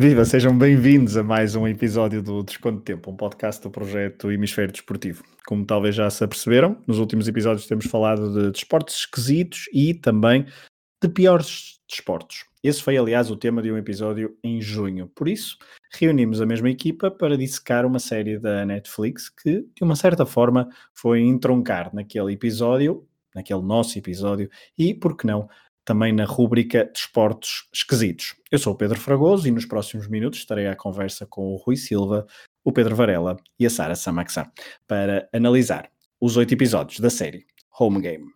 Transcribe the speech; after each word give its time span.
Viva, 0.00 0.24
sejam 0.24 0.56
bem-vindos 0.56 1.16
a 1.16 1.24
mais 1.24 1.56
um 1.56 1.66
episódio 1.66 2.22
do 2.22 2.44
Desconto 2.44 2.78
de 2.78 2.84
Tempo, 2.84 3.10
um 3.10 3.16
podcast 3.16 3.60
do 3.60 3.68
projeto 3.68 4.30
Hemisfério 4.30 4.70
Desportivo. 4.70 5.24
Como 5.44 5.66
talvez 5.66 5.96
já 5.96 6.08
se 6.08 6.22
aperceberam, 6.22 6.80
nos 6.86 7.00
últimos 7.00 7.26
episódios 7.26 7.66
temos 7.66 7.86
falado 7.86 8.32
de 8.32 8.52
desportos 8.52 8.94
esquisitos 8.94 9.64
e 9.72 9.92
também 9.94 10.46
de 11.02 11.08
piores 11.08 11.80
desportos. 11.90 12.44
Esse 12.62 12.80
foi, 12.80 12.96
aliás, 12.96 13.28
o 13.28 13.36
tema 13.36 13.60
de 13.60 13.72
um 13.72 13.76
episódio 13.76 14.38
em 14.44 14.62
junho. 14.62 15.08
Por 15.16 15.26
isso, 15.26 15.58
reunimos 15.92 16.40
a 16.40 16.46
mesma 16.46 16.70
equipa 16.70 17.10
para 17.10 17.36
dissecar 17.36 17.84
uma 17.84 17.98
série 17.98 18.38
da 18.38 18.64
Netflix 18.64 19.28
que, 19.28 19.66
de 19.74 19.82
uma 19.82 19.96
certa 19.96 20.24
forma, 20.24 20.68
foi 20.94 21.22
entroncar 21.22 21.92
naquele 21.92 22.34
episódio, 22.34 23.04
naquele 23.34 23.62
nosso 23.62 23.98
episódio, 23.98 24.48
e, 24.78 24.94
por 24.94 25.16
que 25.16 25.26
não, 25.26 25.48
também 25.88 26.12
na 26.12 26.26
rúbrica 26.26 26.84
Desportos 26.84 27.66
Esquisitos. 27.72 28.34
Eu 28.52 28.58
sou 28.58 28.74
o 28.74 28.76
Pedro 28.76 29.00
Fragoso 29.00 29.48
e 29.48 29.50
nos 29.50 29.64
próximos 29.64 30.06
minutos 30.06 30.40
estarei 30.40 30.66
à 30.66 30.76
conversa 30.76 31.24
com 31.24 31.54
o 31.54 31.56
Rui 31.56 31.78
Silva, 31.78 32.26
o 32.62 32.70
Pedro 32.70 32.94
Varela 32.94 33.38
e 33.58 33.64
a 33.64 33.70
Sara 33.70 33.94
Samaxá 33.94 34.52
para 34.86 35.30
analisar 35.32 35.90
os 36.20 36.36
oito 36.36 36.52
episódios 36.52 37.00
da 37.00 37.08
série 37.08 37.46
Home 37.80 38.02
Game. 38.02 38.26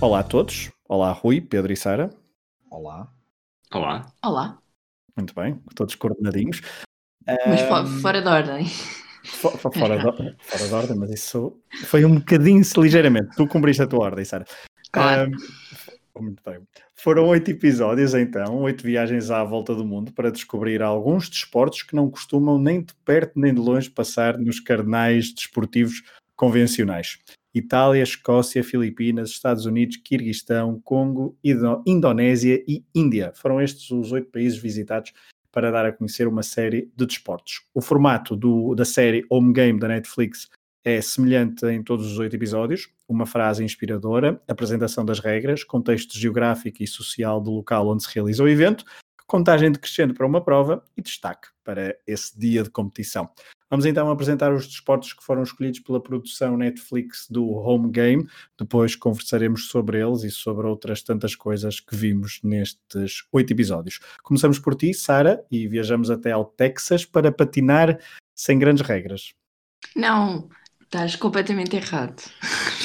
Olá 0.00 0.20
a 0.20 0.22
todos. 0.22 0.70
Olá 0.88 1.10
Rui, 1.10 1.40
Pedro 1.40 1.72
e 1.72 1.76
Sara. 1.76 2.10
Olá. 2.70 3.12
Olá. 3.74 4.06
Olá. 4.24 4.58
Muito 5.16 5.34
bem, 5.34 5.60
todos 5.74 5.96
coordenadinhos. 5.96 6.60
Mas 7.26 7.62
um... 7.62 8.00
fora 8.00 8.22
de 8.22 8.28
ordem. 8.28 8.66
Fora, 9.24 9.56
de, 9.96 10.36
fora 10.38 10.68
de 10.68 10.74
ordem, 10.74 10.96
mas 10.96 11.10
isso 11.10 11.56
foi 11.84 12.04
um 12.04 12.16
bocadinho, 12.16 12.62
ligeiramente. 12.78 13.36
Tu 13.36 13.46
cumpriste 13.46 13.82
a 13.82 13.86
tua 13.86 14.04
ordem, 14.04 14.24
Sara. 14.24 14.44
Claro. 14.90 15.30
Um, 16.16 16.22
muito 16.22 16.42
bem. 16.44 16.58
Foram 16.94 17.26
oito 17.28 17.50
episódios, 17.50 18.14
então, 18.14 18.58
oito 18.62 18.84
viagens 18.84 19.30
à 19.30 19.42
volta 19.42 19.74
do 19.74 19.84
mundo 19.84 20.12
para 20.12 20.30
descobrir 20.30 20.82
alguns 20.82 21.28
desportos 21.28 21.82
que 21.82 21.96
não 21.96 22.10
costumam 22.10 22.58
nem 22.58 22.80
de 22.82 22.94
perto 23.04 23.38
nem 23.40 23.52
de 23.52 23.60
longe 23.60 23.90
passar 23.90 24.38
nos 24.38 24.60
cardenais 24.60 25.32
desportivos 25.32 26.02
convencionais. 26.36 27.18
Itália, 27.54 28.02
Escócia, 28.02 28.64
Filipinas, 28.64 29.30
Estados 29.30 29.66
Unidos, 29.66 29.98
Quirguistão, 29.98 30.80
Congo, 30.82 31.36
Indonésia 31.86 32.62
e 32.66 32.84
Índia. 32.94 33.32
Foram 33.34 33.60
estes 33.60 33.90
os 33.90 34.10
oito 34.12 34.30
países 34.30 34.58
visitados 34.58 35.12
para 35.52 35.70
dar 35.70 35.84
a 35.84 35.92
conhecer 35.92 36.26
uma 36.26 36.42
série 36.42 36.90
de 36.96 37.06
desportos. 37.06 37.62
O 37.74 37.80
formato 37.80 38.34
do, 38.34 38.74
da 38.74 38.84
série 38.84 39.24
Home 39.30 39.52
Game 39.52 39.78
da 39.78 39.86
Netflix 39.86 40.48
é 40.84 41.00
semelhante 41.00 41.64
em 41.66 41.82
todos 41.82 42.10
os 42.10 42.18
oito 42.18 42.34
episódios, 42.34 42.88
uma 43.08 43.26
frase 43.26 43.62
inspiradora, 43.62 44.42
apresentação 44.48 45.04
das 45.04 45.20
regras, 45.20 45.62
contexto 45.62 46.18
geográfico 46.18 46.82
e 46.82 46.86
social 46.86 47.40
do 47.40 47.52
local 47.52 47.88
onde 47.88 48.02
se 48.02 48.12
realiza 48.12 48.42
o 48.42 48.48
evento, 48.48 48.84
contagem 49.26 49.70
decrescendo 49.70 50.12
para 50.12 50.26
uma 50.26 50.42
prova 50.42 50.84
e 50.96 51.02
destaque 51.02 51.48
para 51.64 51.96
esse 52.06 52.38
dia 52.38 52.62
de 52.62 52.70
competição. 52.70 53.30
Vamos 53.72 53.86
então 53.86 54.10
apresentar 54.10 54.52
os 54.52 54.66
desportos 54.66 55.14
que 55.14 55.24
foram 55.24 55.42
escolhidos 55.42 55.80
pela 55.80 55.98
produção 55.98 56.58
Netflix 56.58 57.26
do 57.30 57.52
Home 57.52 57.90
Game. 57.90 58.28
Depois 58.58 58.94
conversaremos 58.94 59.68
sobre 59.68 59.98
eles 59.98 60.24
e 60.24 60.30
sobre 60.30 60.66
outras 60.66 61.00
tantas 61.00 61.34
coisas 61.34 61.80
que 61.80 61.96
vimos 61.96 62.38
nestes 62.44 63.24
oito 63.32 63.50
episódios. 63.50 63.98
Começamos 64.22 64.58
por 64.58 64.74
ti, 64.74 64.92
Sara, 64.92 65.42
e 65.50 65.66
viajamos 65.66 66.10
até 66.10 66.32
ao 66.32 66.44
Texas 66.44 67.06
para 67.06 67.32
patinar 67.32 67.98
sem 68.34 68.58
grandes 68.58 68.86
regras. 68.86 69.32
Não, 69.96 70.50
estás 70.82 71.16
completamente 71.16 71.74
errado. 71.74 72.22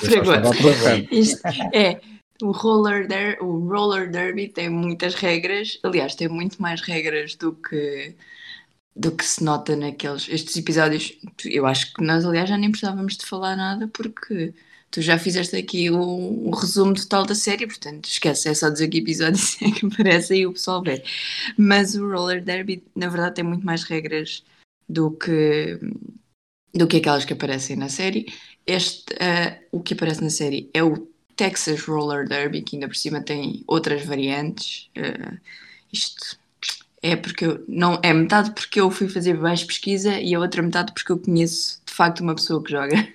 Pedro, 0.00 1.06
Isto 1.10 1.46
é. 1.74 2.00
O 2.42 2.50
roller, 2.50 3.06
der, 3.06 3.42
o 3.42 3.68
roller 3.68 4.10
derby 4.10 4.48
tem 4.48 4.70
muitas 4.70 5.14
regras, 5.14 5.78
aliás, 5.82 6.14
tem 6.14 6.28
muito 6.28 6.62
mais 6.62 6.80
regras 6.80 7.34
do 7.36 7.52
que 7.52 8.16
do 8.96 9.12
que 9.12 9.24
se 9.24 9.42
nota 9.42 9.74
naqueles 9.76 10.28
estes 10.28 10.56
episódios. 10.56 11.18
Eu 11.44 11.66
acho 11.66 11.92
que 11.94 12.02
nós, 12.02 12.24
aliás, 12.24 12.48
já 12.48 12.56
nem 12.56 12.70
precisávamos 12.70 13.16
de 13.16 13.26
falar 13.26 13.56
nada 13.56 13.88
porque 13.88 14.54
tu 14.90 15.02
já 15.02 15.18
fizeste 15.18 15.56
aqui 15.56 15.90
o, 15.90 16.50
resumo 16.50 16.94
total 16.94 17.26
da 17.26 17.34
série, 17.34 17.66
portanto, 17.66 18.04
esquece, 18.04 18.48
é 18.48 18.54
só 18.54 18.70
dizer 18.70 18.88
que 18.88 18.98
episódios 18.98 19.56
é 19.62 19.70
que 19.72 19.86
aparece 19.86 20.36
e 20.36 20.46
o 20.46 20.52
pessoal 20.52 20.82
vê. 20.82 21.02
Mas 21.58 21.96
o 21.96 22.08
Roller 22.08 22.42
Derby, 22.42 22.84
na 22.94 23.08
verdade, 23.08 23.34
tem 23.36 23.44
muito 23.44 23.66
mais 23.66 23.82
regras 23.82 24.44
do 24.88 25.10
que 25.10 25.80
do 26.72 26.86
que 26.86 26.98
aquelas 26.98 27.24
que 27.24 27.32
aparecem 27.32 27.76
na 27.76 27.88
série. 27.88 28.32
Este, 28.66 29.12
uh, 29.14 29.64
o 29.72 29.80
que 29.80 29.94
aparece 29.94 30.22
na 30.22 30.30
série 30.30 30.70
é 30.74 30.82
o 30.82 31.08
Texas 31.36 31.82
Roller 31.82 32.28
Derby, 32.28 32.62
que 32.62 32.76
ainda 32.76 32.88
por 32.88 32.96
cima 32.96 33.20
tem 33.20 33.64
outras 33.66 34.04
variantes. 34.04 34.90
Uh, 34.96 35.38
isto 35.92 36.38
é 37.04 37.16
porque 37.16 37.44
eu, 37.44 37.62
não 37.68 38.00
é 38.02 38.14
metade 38.14 38.52
porque 38.52 38.80
eu 38.80 38.90
fui 38.90 39.10
fazer 39.10 39.34
mais 39.34 39.62
pesquisa 39.62 40.18
e 40.18 40.34
a 40.34 40.40
outra 40.40 40.62
metade 40.62 40.90
porque 40.94 41.12
eu 41.12 41.18
conheço 41.18 41.82
de 41.84 41.92
facto 41.92 42.20
uma 42.20 42.34
pessoa 42.34 42.62
que 42.64 42.72
joga. 42.72 42.96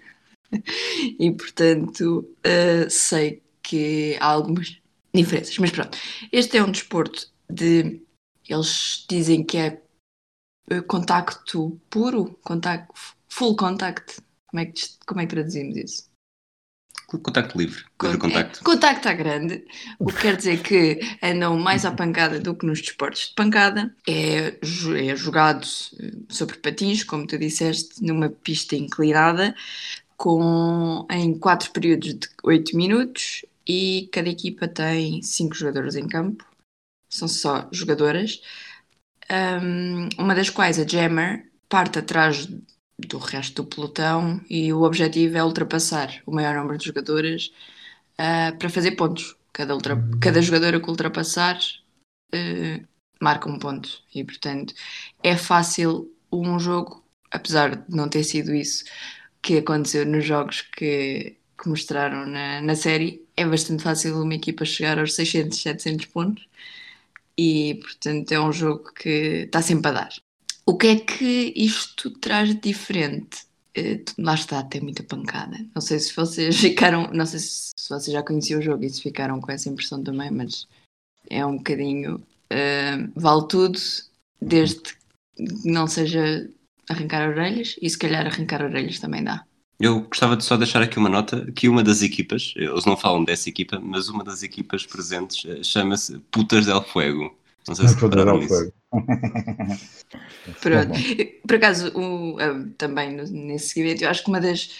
E 1.19 1.31
portanto 1.31 2.27
uh, 2.39 2.89
sei 2.89 3.43
que 3.61 4.17
há 4.19 4.25
algumas 4.25 4.81
diferenças. 5.13 5.55
Mas 5.59 5.69
pronto 5.69 5.95
este 6.31 6.57
é 6.57 6.63
um 6.63 6.71
desporto 6.71 7.31
de 7.47 8.01
eles 8.47 9.05
dizem 9.07 9.43
que 9.43 9.57
é 9.57 9.79
uh, 10.71 10.81
contacto 10.87 11.79
puro 11.87 12.35
contacto 12.43 12.93
full 13.27 13.55
contact. 13.55 14.21
Como 14.47 14.61
é 14.61 14.65
que 14.65 14.81
como 15.05 15.21
é 15.21 15.25
que 15.27 15.35
traduzimos 15.35 15.77
isso 15.77 16.08
Contacto 17.17 17.57
livre, 17.57 17.83
livre 18.01 18.17
contacto. 18.17 18.59
É, 18.59 18.63
contacto 18.63 18.97
está 18.97 19.13
grande, 19.13 19.65
o 19.97 20.05
que 20.05 20.21
quer 20.21 20.37
dizer 20.37 20.61
que 20.61 20.99
andam 21.23 21.57
mais 21.57 21.85
à 21.85 21.91
pancada 21.91 22.39
do 22.39 22.55
que 22.55 22.65
nos 22.65 22.81
desportos 22.81 23.29
de 23.29 23.35
pancada. 23.35 23.95
É, 24.07 24.59
é 25.09 25.15
jogado 25.15 25.65
sobre 26.29 26.57
patins, 26.57 27.03
como 27.03 27.25
tu 27.25 27.37
disseste, 27.37 28.03
numa 28.03 28.29
pista 28.29 28.75
inclinada, 28.75 29.55
com, 30.15 31.07
em 31.09 31.37
quatro 31.39 31.71
períodos 31.71 32.13
de 32.13 32.29
8 32.43 32.75
minutos 32.75 33.45
e 33.65 34.09
cada 34.11 34.29
equipa 34.29 34.67
tem 34.67 35.21
cinco 35.21 35.55
jogadores 35.55 35.95
em 35.95 36.07
campo, 36.07 36.45
são 37.07 37.27
só 37.27 37.69
jogadoras, 37.71 38.41
um, 39.31 40.09
uma 40.17 40.35
das 40.35 40.49
quais, 40.49 40.79
a 40.79 40.87
Jammer, 40.87 41.49
parte 41.69 41.99
atrás 41.99 42.47
do 43.07 43.17
resto 43.17 43.63
do 43.63 43.69
pelotão 43.69 44.41
e 44.49 44.71
o 44.73 44.83
objetivo 44.83 45.37
é 45.37 45.43
ultrapassar 45.43 46.21
o 46.25 46.31
maior 46.33 46.55
número 46.55 46.77
de 46.77 46.85
jogadoras 46.85 47.51
uh, 48.19 48.57
para 48.57 48.69
fazer 48.69 48.91
pontos. 48.91 49.35
Cada, 49.53 49.73
ultra, 49.73 49.95
uhum. 49.95 50.19
cada 50.19 50.41
jogadora 50.41 50.79
que 50.79 50.89
ultrapassar 50.89 51.59
uh, 52.33 52.87
marca 53.21 53.49
um 53.49 53.59
ponto 53.59 53.89
e, 54.13 54.23
portanto, 54.23 54.73
é 55.23 55.35
fácil 55.35 56.13
um 56.31 56.59
jogo, 56.59 57.03
apesar 57.31 57.75
de 57.75 57.95
não 57.95 58.09
ter 58.09 58.23
sido 58.23 58.53
isso 58.53 58.85
que 59.41 59.57
aconteceu 59.57 60.05
nos 60.05 60.25
jogos 60.25 60.61
que, 60.61 61.37
que 61.61 61.69
mostraram 61.69 62.25
na, 62.25 62.61
na 62.61 62.75
série, 62.75 63.25
é 63.35 63.45
bastante 63.45 63.83
fácil 63.83 64.21
uma 64.21 64.35
equipa 64.35 64.65
chegar 64.65 64.99
aos 64.99 65.13
600, 65.13 65.61
700 65.61 66.05
pontos 66.07 66.47
e, 67.37 67.75
portanto, 67.81 68.31
é 68.31 68.39
um 68.39 68.51
jogo 68.51 68.93
que 68.93 69.45
está 69.45 69.61
sempre 69.61 69.89
a 69.89 69.93
dar. 69.93 70.28
O 70.69 70.77
que 70.77 70.85
é 70.85 70.95
que 70.97 71.51
isto 71.55 72.11
traz 72.11 72.49
de 72.49 72.61
diferente? 72.61 73.39
Uh, 73.75 74.05
lá 74.19 74.35
está, 74.35 74.61
tem 74.61 74.79
muita 74.79 75.01
pancada. 75.01 75.57
Não 75.73 75.81
sei 75.81 75.97
se 75.97 76.15
vocês 76.15 76.57
ficaram, 76.61 77.09
não 77.11 77.25
sei 77.25 77.39
se, 77.39 77.73
vocês 77.89 78.13
já 78.13 78.21
conheciam 78.21 78.59
o 78.59 78.61
jogo 78.61 78.85
e 78.85 78.89
se 78.91 79.01
ficaram 79.01 79.41
com 79.41 79.51
essa 79.51 79.67
impressão 79.67 80.03
também, 80.03 80.29
mas 80.29 80.67
é 81.27 81.43
um 81.43 81.57
bocadinho. 81.57 82.17
Uh, 82.53 83.11
vale 83.15 83.47
tudo, 83.47 83.79
desde 84.39 84.79
que 84.79 84.93
não 85.65 85.87
seja 85.87 86.47
arrancar 86.87 87.27
orelhas 87.27 87.75
e 87.81 87.89
se 87.89 87.97
calhar 87.97 88.27
arrancar 88.27 88.61
orelhas 88.61 88.99
também 88.99 89.23
dá. 89.23 89.43
Eu 89.79 90.01
gostava 90.01 90.37
de 90.37 90.43
só 90.43 90.55
deixar 90.55 90.83
aqui 90.83 90.99
uma 90.99 91.09
nota 91.09 91.51
que 91.53 91.67
uma 91.67 91.81
das 91.81 92.03
equipas, 92.03 92.53
eles 92.55 92.85
não 92.85 92.95
falam 92.95 93.23
dessa 93.23 93.49
equipa, 93.49 93.79
mas 93.79 94.07
uma 94.07 94.23
das 94.23 94.43
equipas 94.43 94.85
presentes 94.85 95.45
eh, 95.45 95.63
chama-se 95.63 96.19
Putas 96.31 96.67
del 96.67 96.83
Fuego. 96.83 97.38
Não 97.69 97.75
sei 97.75 97.87
se 97.87 97.95
repararam 97.95 98.39
nisso. 98.39 98.73
Pronto. 100.59 100.99
Por 101.47 101.55
acaso, 101.55 101.91
o, 101.95 102.37
também 102.77 103.11
nesse 103.11 103.69
seguimento, 103.69 104.03
eu 104.03 104.09
acho 104.09 104.23
que 104.23 104.29
uma 104.29 104.41
das. 104.41 104.71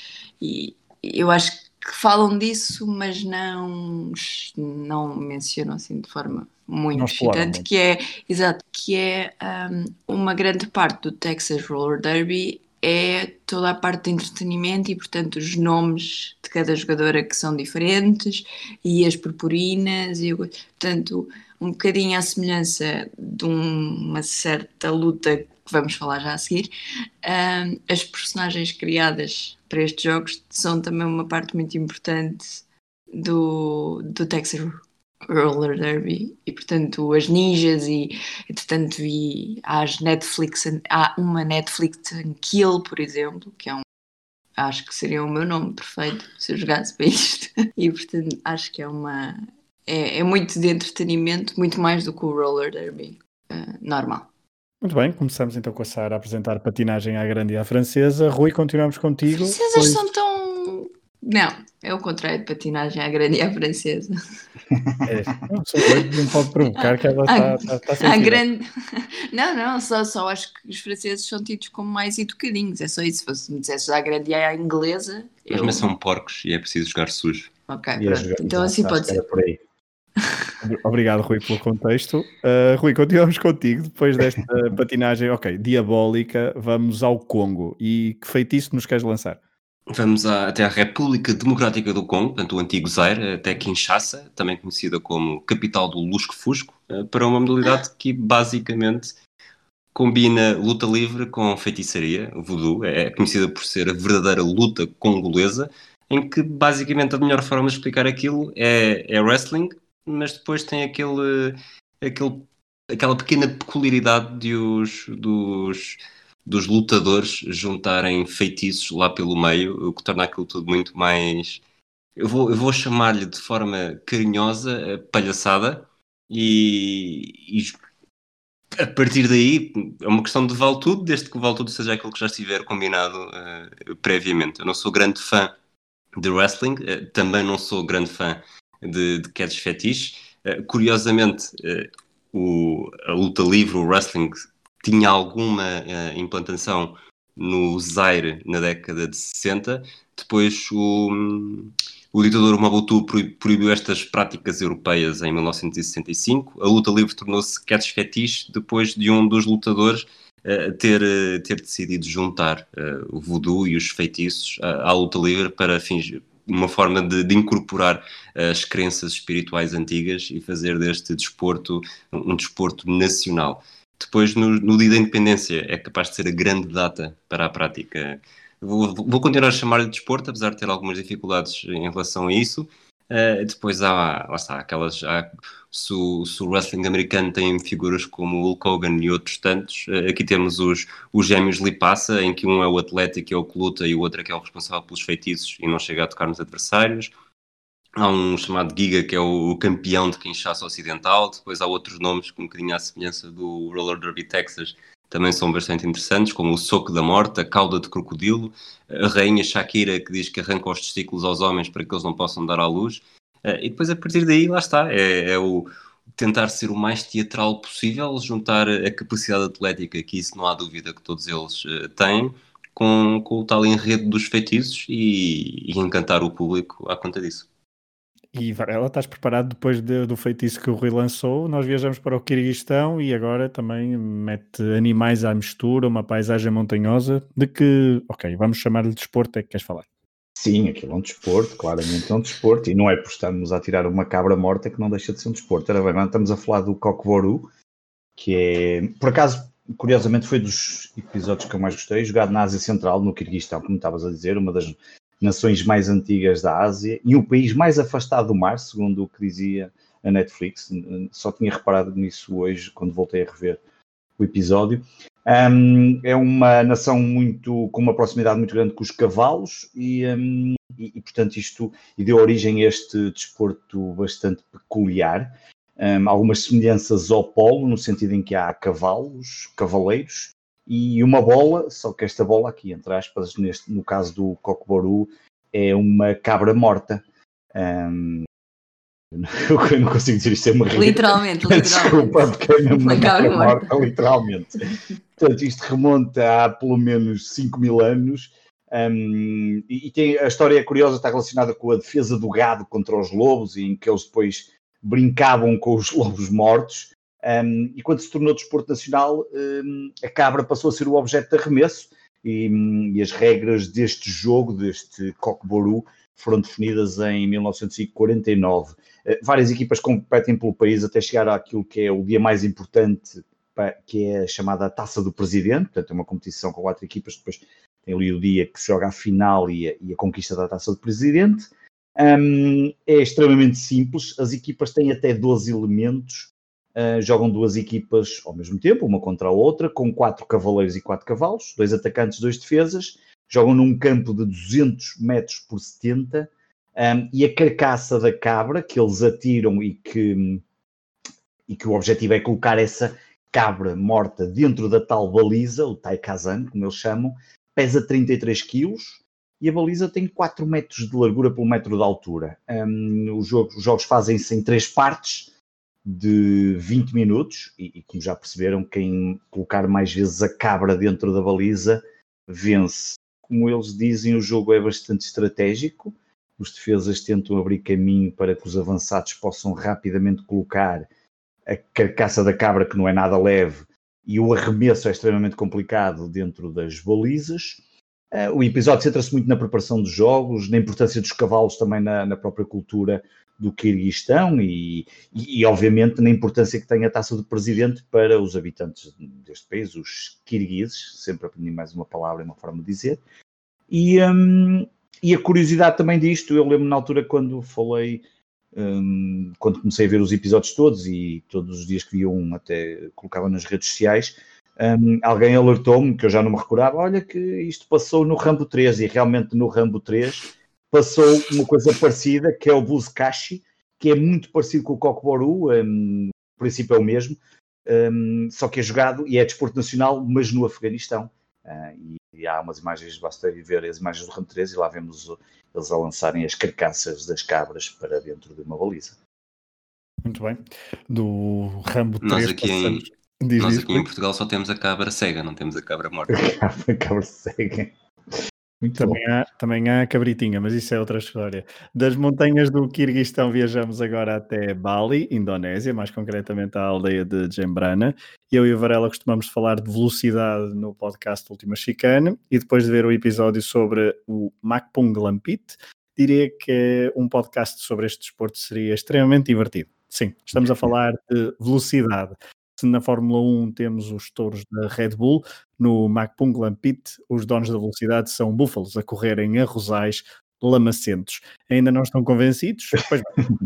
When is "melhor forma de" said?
107.17-107.75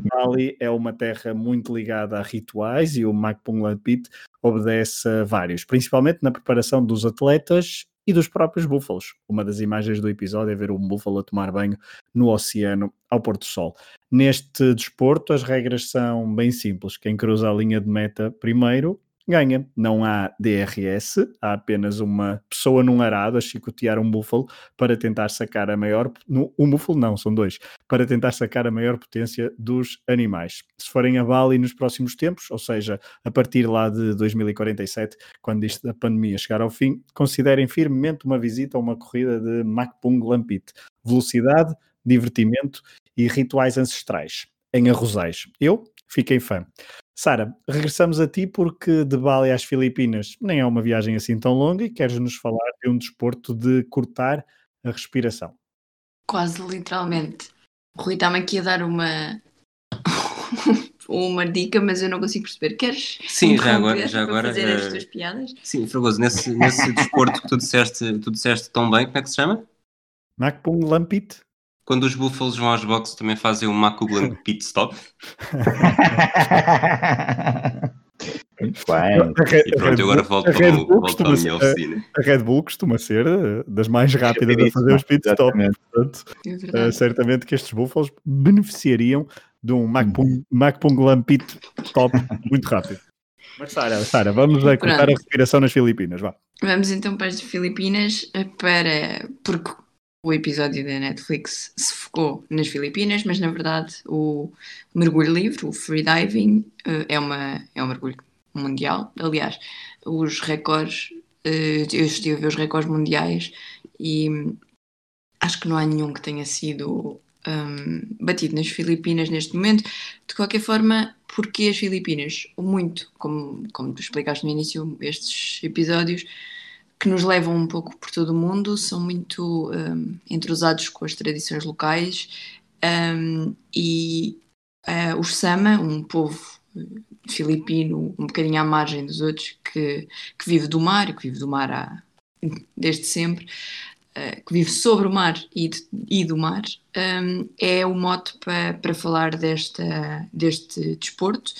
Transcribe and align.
Bali 0.09 0.57
é 0.59 0.67
uma 0.67 0.91
terra 0.91 1.31
muito 1.31 1.75
ligada 1.77 2.17
a 2.17 2.23
rituais 2.23 2.97
e 2.97 3.05
o 3.05 3.13
Macpunglan 3.13 3.77
Pit 3.77 4.09
obedece 4.41 5.07
a 5.07 5.23
vários, 5.23 5.63
principalmente 5.63 6.17
na 6.23 6.31
preparação 6.31 6.83
dos 6.83 7.05
atletas 7.05 7.85
e 8.05 8.13
dos 8.13 8.27
próprios 8.27 8.65
búfalos. 8.65 9.15
Uma 9.27 9.43
das 9.43 9.59
imagens 9.59 9.99
do 9.99 10.09
episódio 10.09 10.51
é 10.51 10.55
ver 10.55 10.71
um 10.71 10.79
búfalo 10.79 11.19
a 11.19 11.23
tomar 11.23 11.51
banho 11.51 11.77
no 12.13 12.29
oceano 12.29 12.93
ao 13.09 13.21
pôr 13.21 13.37
do 13.37 13.45
sol. 13.45 13.75
Neste 14.11 14.73
desporto, 14.73 15.33
as 15.33 15.43
regras 15.43 15.89
são 15.89 16.33
bem 16.35 16.51
simples. 16.51 16.97
Quem 16.97 17.15
cruza 17.15 17.49
a 17.49 17.53
linha 17.53 17.79
de 17.79 17.89
meta 17.89 18.31
primeiro 18.31 18.99
ganha. 19.27 19.67
Não 19.75 20.03
há 20.03 20.33
DRS, 20.39 21.17
há 21.41 21.53
apenas 21.53 21.99
uma 21.99 22.41
pessoa 22.49 22.83
num 22.83 23.01
arado 23.01 23.37
a 23.37 23.41
chicotear 23.41 23.99
um 23.99 24.09
búfalo 24.09 24.47
para 24.77 24.97
tentar 24.97 25.29
sacar 25.29 25.69
a 25.69 25.77
maior. 25.77 26.11
Um 26.29 26.69
búfalo 26.69 26.99
não, 26.99 27.15
são 27.17 27.33
dois. 27.33 27.59
Para 27.87 28.05
tentar 28.05 28.31
sacar 28.31 28.67
a 28.67 28.71
maior 28.71 28.97
potência 28.97 29.51
dos 29.57 29.99
animais. 30.07 30.63
Se 30.77 30.89
forem 30.89 31.17
a 31.17 31.23
Bali 31.23 31.57
nos 31.57 31.73
próximos 31.73 32.15
tempos, 32.15 32.49
ou 32.51 32.59
seja, 32.59 32.99
a 33.23 33.31
partir 33.31 33.67
lá 33.67 33.89
de 33.89 34.15
2047, 34.15 35.17
quando 35.41 35.63
isto 35.63 35.85
da 35.85 35.93
pandemia 35.93 36.37
chegar 36.37 36.61
ao 36.61 36.69
fim, 36.69 37.01
considerem 37.13 37.67
firmemente 37.67 38.25
uma 38.25 38.39
visita 38.39 38.77
a 38.77 38.79
uma 38.79 38.97
corrida 38.97 39.39
de 39.39 39.63
Makpung 39.63 40.19
Lampit. 40.23 40.73
Velocidade, 41.05 41.73
divertimento 42.05 42.81
e 43.15 43.27
rituais 43.27 43.77
ancestrais 43.77 44.47
em 44.73 44.89
arrozais. 44.89 45.45
Eu 45.59 45.83
fiquei 46.13 46.39
fã. 46.39 46.65
Sara, 47.15 47.55
regressamos 47.67 48.19
a 48.19 48.27
ti 48.27 48.47
porque 48.47 49.03
de 49.03 49.17
Bali 49.17 49.51
às 49.51 49.63
Filipinas 49.63 50.35
nem 50.41 50.59
é 50.59 50.65
uma 50.65 50.81
viagem 50.81 51.15
assim 51.15 51.39
tão 51.39 51.53
longa 51.53 51.83
e 51.83 51.89
queres 51.89 52.17
nos 52.19 52.35
falar 52.35 52.71
de 52.83 52.89
um 52.89 52.97
desporto 52.97 53.53
de 53.53 53.83
cortar 53.83 54.45
a 54.83 54.91
respiração. 54.91 55.55
Quase 56.27 56.61
literalmente. 56.61 57.49
O 57.97 58.01
Rui 58.01 58.15
está-me 58.15 58.39
aqui 58.39 58.57
a 58.59 58.63
dar 58.63 58.81
uma 58.81 59.41
uma 61.07 61.45
dica, 61.45 61.79
mas 61.79 62.01
eu 62.01 62.09
não 62.09 62.19
consigo 62.19 62.45
perceber. 62.45 62.75
Queres 62.75 63.19
sim, 63.27 63.57
já 63.57 63.75
agora, 63.75 64.07
já 64.07 64.21
agora 64.21 64.47
fazer 64.47 64.65
uh, 64.65 64.77
as 64.77 64.87
tuas 64.87 65.05
piadas? 65.05 65.53
Sim, 65.63 65.87
Fragoso, 65.87 66.19
nesse, 66.19 66.55
nesse 66.55 66.91
desporto 66.93 67.41
que 67.41 67.47
tu 67.47 67.57
disseste, 67.57 68.19
tu 68.19 68.31
disseste 68.31 68.69
tão 68.71 68.89
bem, 68.89 69.05
como 69.05 69.17
é 69.17 69.21
que 69.21 69.29
se 69.29 69.35
chama? 69.35 69.63
Macpung 70.37 70.83
Lampit. 70.83 71.41
Quando 71.85 72.03
os 72.03 72.15
Búfalos 72.15 72.57
vão 72.57 72.69
aos 72.69 72.83
boxes 72.85 73.15
também 73.15 73.35
fazem 73.35 73.67
o 73.67 73.73
Macuglan 73.73 74.35
Pit 74.43 74.63
Stop. 74.63 74.95
Muito 78.61 78.81
bem. 78.87 79.63
E 79.65 79.75
pronto, 79.75 79.99
eu 79.99 80.11
agora 80.11 80.23
volto, 80.23 80.53
para, 80.53 80.71
volto 80.71 81.27
à 81.27 81.31
minha 81.31 81.55
oficina. 81.55 82.05
A 82.17 82.21
Red 82.21 82.39
Bull 82.39 82.63
costuma 82.63 82.97
ser 82.97 83.27
eh, 83.27 83.63
das 83.67 83.87
mais 83.87 84.13
rápidas 84.13 84.55
a 84.67 84.71
fazer 84.71 84.95
os 84.95 85.03
pit 85.03 85.27
stop. 85.27 85.57
Portanto, 85.91 86.23
é 86.73 86.87
uh, 86.87 86.91
certamente 86.91 87.45
que 87.45 87.55
estes 87.55 87.73
Búfalos 87.73 88.09
beneficiariam 88.23 89.27
de 89.61 89.73
um 89.73 89.85
Macpung, 89.87 90.43
Macpung 90.49 91.23
Pit 91.23 91.45
Stop 91.83 92.15
muito 92.49 92.65
rápido. 92.67 92.99
Mas 93.59 93.71
Sara, 93.71 93.97
Sara, 93.99 94.31
vamos 94.31 94.65
a 94.65 94.77
cortar 94.77 95.09
a 95.09 95.11
respiração 95.11 95.59
nas 95.59 95.71
Filipinas, 95.71 96.21
vá. 96.21 96.33
Vamos 96.61 96.91
então 96.91 97.17
para 97.17 97.27
as 97.27 97.41
Filipinas 97.41 98.29
eh, 98.33 98.45
para 98.57 99.27
porque 99.43 99.71
o 100.23 100.31
episódio 100.33 100.85
da 100.85 100.99
Netflix 100.99 101.73
se 101.75 101.93
focou 101.93 102.45
nas 102.49 102.67
Filipinas, 102.67 103.23
mas 103.25 103.39
na 103.39 103.51
verdade 103.51 103.95
o 104.05 104.49
mergulho 104.95 105.33
livre, 105.33 105.65
o 105.65 105.73
freediving, 105.73 106.65
eh, 106.85 107.05
é, 107.09 107.19
uma, 107.19 107.61
é 107.75 107.83
um 107.83 107.87
mergulho 107.87 108.17
mundial. 108.53 109.11
Aliás, 109.19 109.59
os 110.05 110.39
recordes, 110.39 111.09
eh, 111.43 111.85
eu 111.91 112.05
estive 112.05 112.37
a 112.37 112.39
ver 112.39 112.47
os 112.47 112.55
recordes 112.55 112.89
mundiais 112.89 113.51
e 113.99 114.29
acho 115.41 115.59
que 115.59 115.67
não 115.67 115.77
há 115.77 115.85
nenhum 115.85 116.13
que 116.13 116.21
tenha 116.21 116.45
sido 116.45 117.19
um, 117.45 118.01
batido 118.19 118.55
nas 118.55 118.67
Filipinas 118.67 119.29
neste 119.29 119.55
momento. 119.55 119.83
De 120.27 120.35
qualquer 120.35 120.59
forma, 120.61 121.15
porque 121.27 121.67
as 121.67 121.77
Filipinas, 121.77 122.47
muito, 122.57 123.11
como, 123.17 123.67
como 123.73 123.93
tu 123.93 124.01
explicaste 124.01 124.45
no 124.45 124.51
início, 124.51 124.97
estes 125.01 125.61
episódios 125.63 126.25
que 127.03 127.09
nos 127.09 127.25
levam 127.25 127.53
um 127.53 127.67
pouco 127.67 127.97
por 127.97 128.09
todo 128.09 128.29
o 128.29 128.33
mundo, 128.33 128.77
são 128.77 128.97
muito 128.97 129.69
um, 129.73 130.17
entrosados 130.29 130.87
com 130.87 131.03
as 131.03 131.13
tradições 131.13 131.65
locais 131.65 132.29
um, 132.81 133.53
e 133.75 134.39
uh, 134.87 135.19
os 135.19 135.35
Sama, 135.35 135.71
um 135.81 136.01
povo 136.01 136.61
filipino 137.29 138.15
um 138.17 138.25
bocadinho 138.25 138.61
à 138.61 138.63
margem 138.63 139.05
dos 139.05 139.19
outros, 139.19 139.57
que, 139.65 140.07
que 140.39 140.49
vive 140.49 140.65
do 140.69 140.79
mar, 140.79 141.13
que 141.13 141.23
vive 141.23 141.39
do 141.39 141.47
mar 141.47 141.69
há, 141.73 142.01
desde 142.77 143.03
sempre, 143.03 143.47
uh, 144.15 144.41
que 144.45 144.53
vive 144.53 144.71
sobre 144.71 145.05
o 145.05 145.11
mar 145.11 145.37
e, 145.53 145.67
de, 145.67 145.85
e 146.09 146.23
do 146.23 146.37
mar, 146.37 146.63
um, 147.21 147.49
é 147.59 147.85
o 147.85 147.93
mote 147.93 148.37
para, 148.37 148.75
para 148.75 148.93
falar 148.93 149.35
desta, 149.35 150.25
deste 150.31 150.95
desporto, 150.95 151.53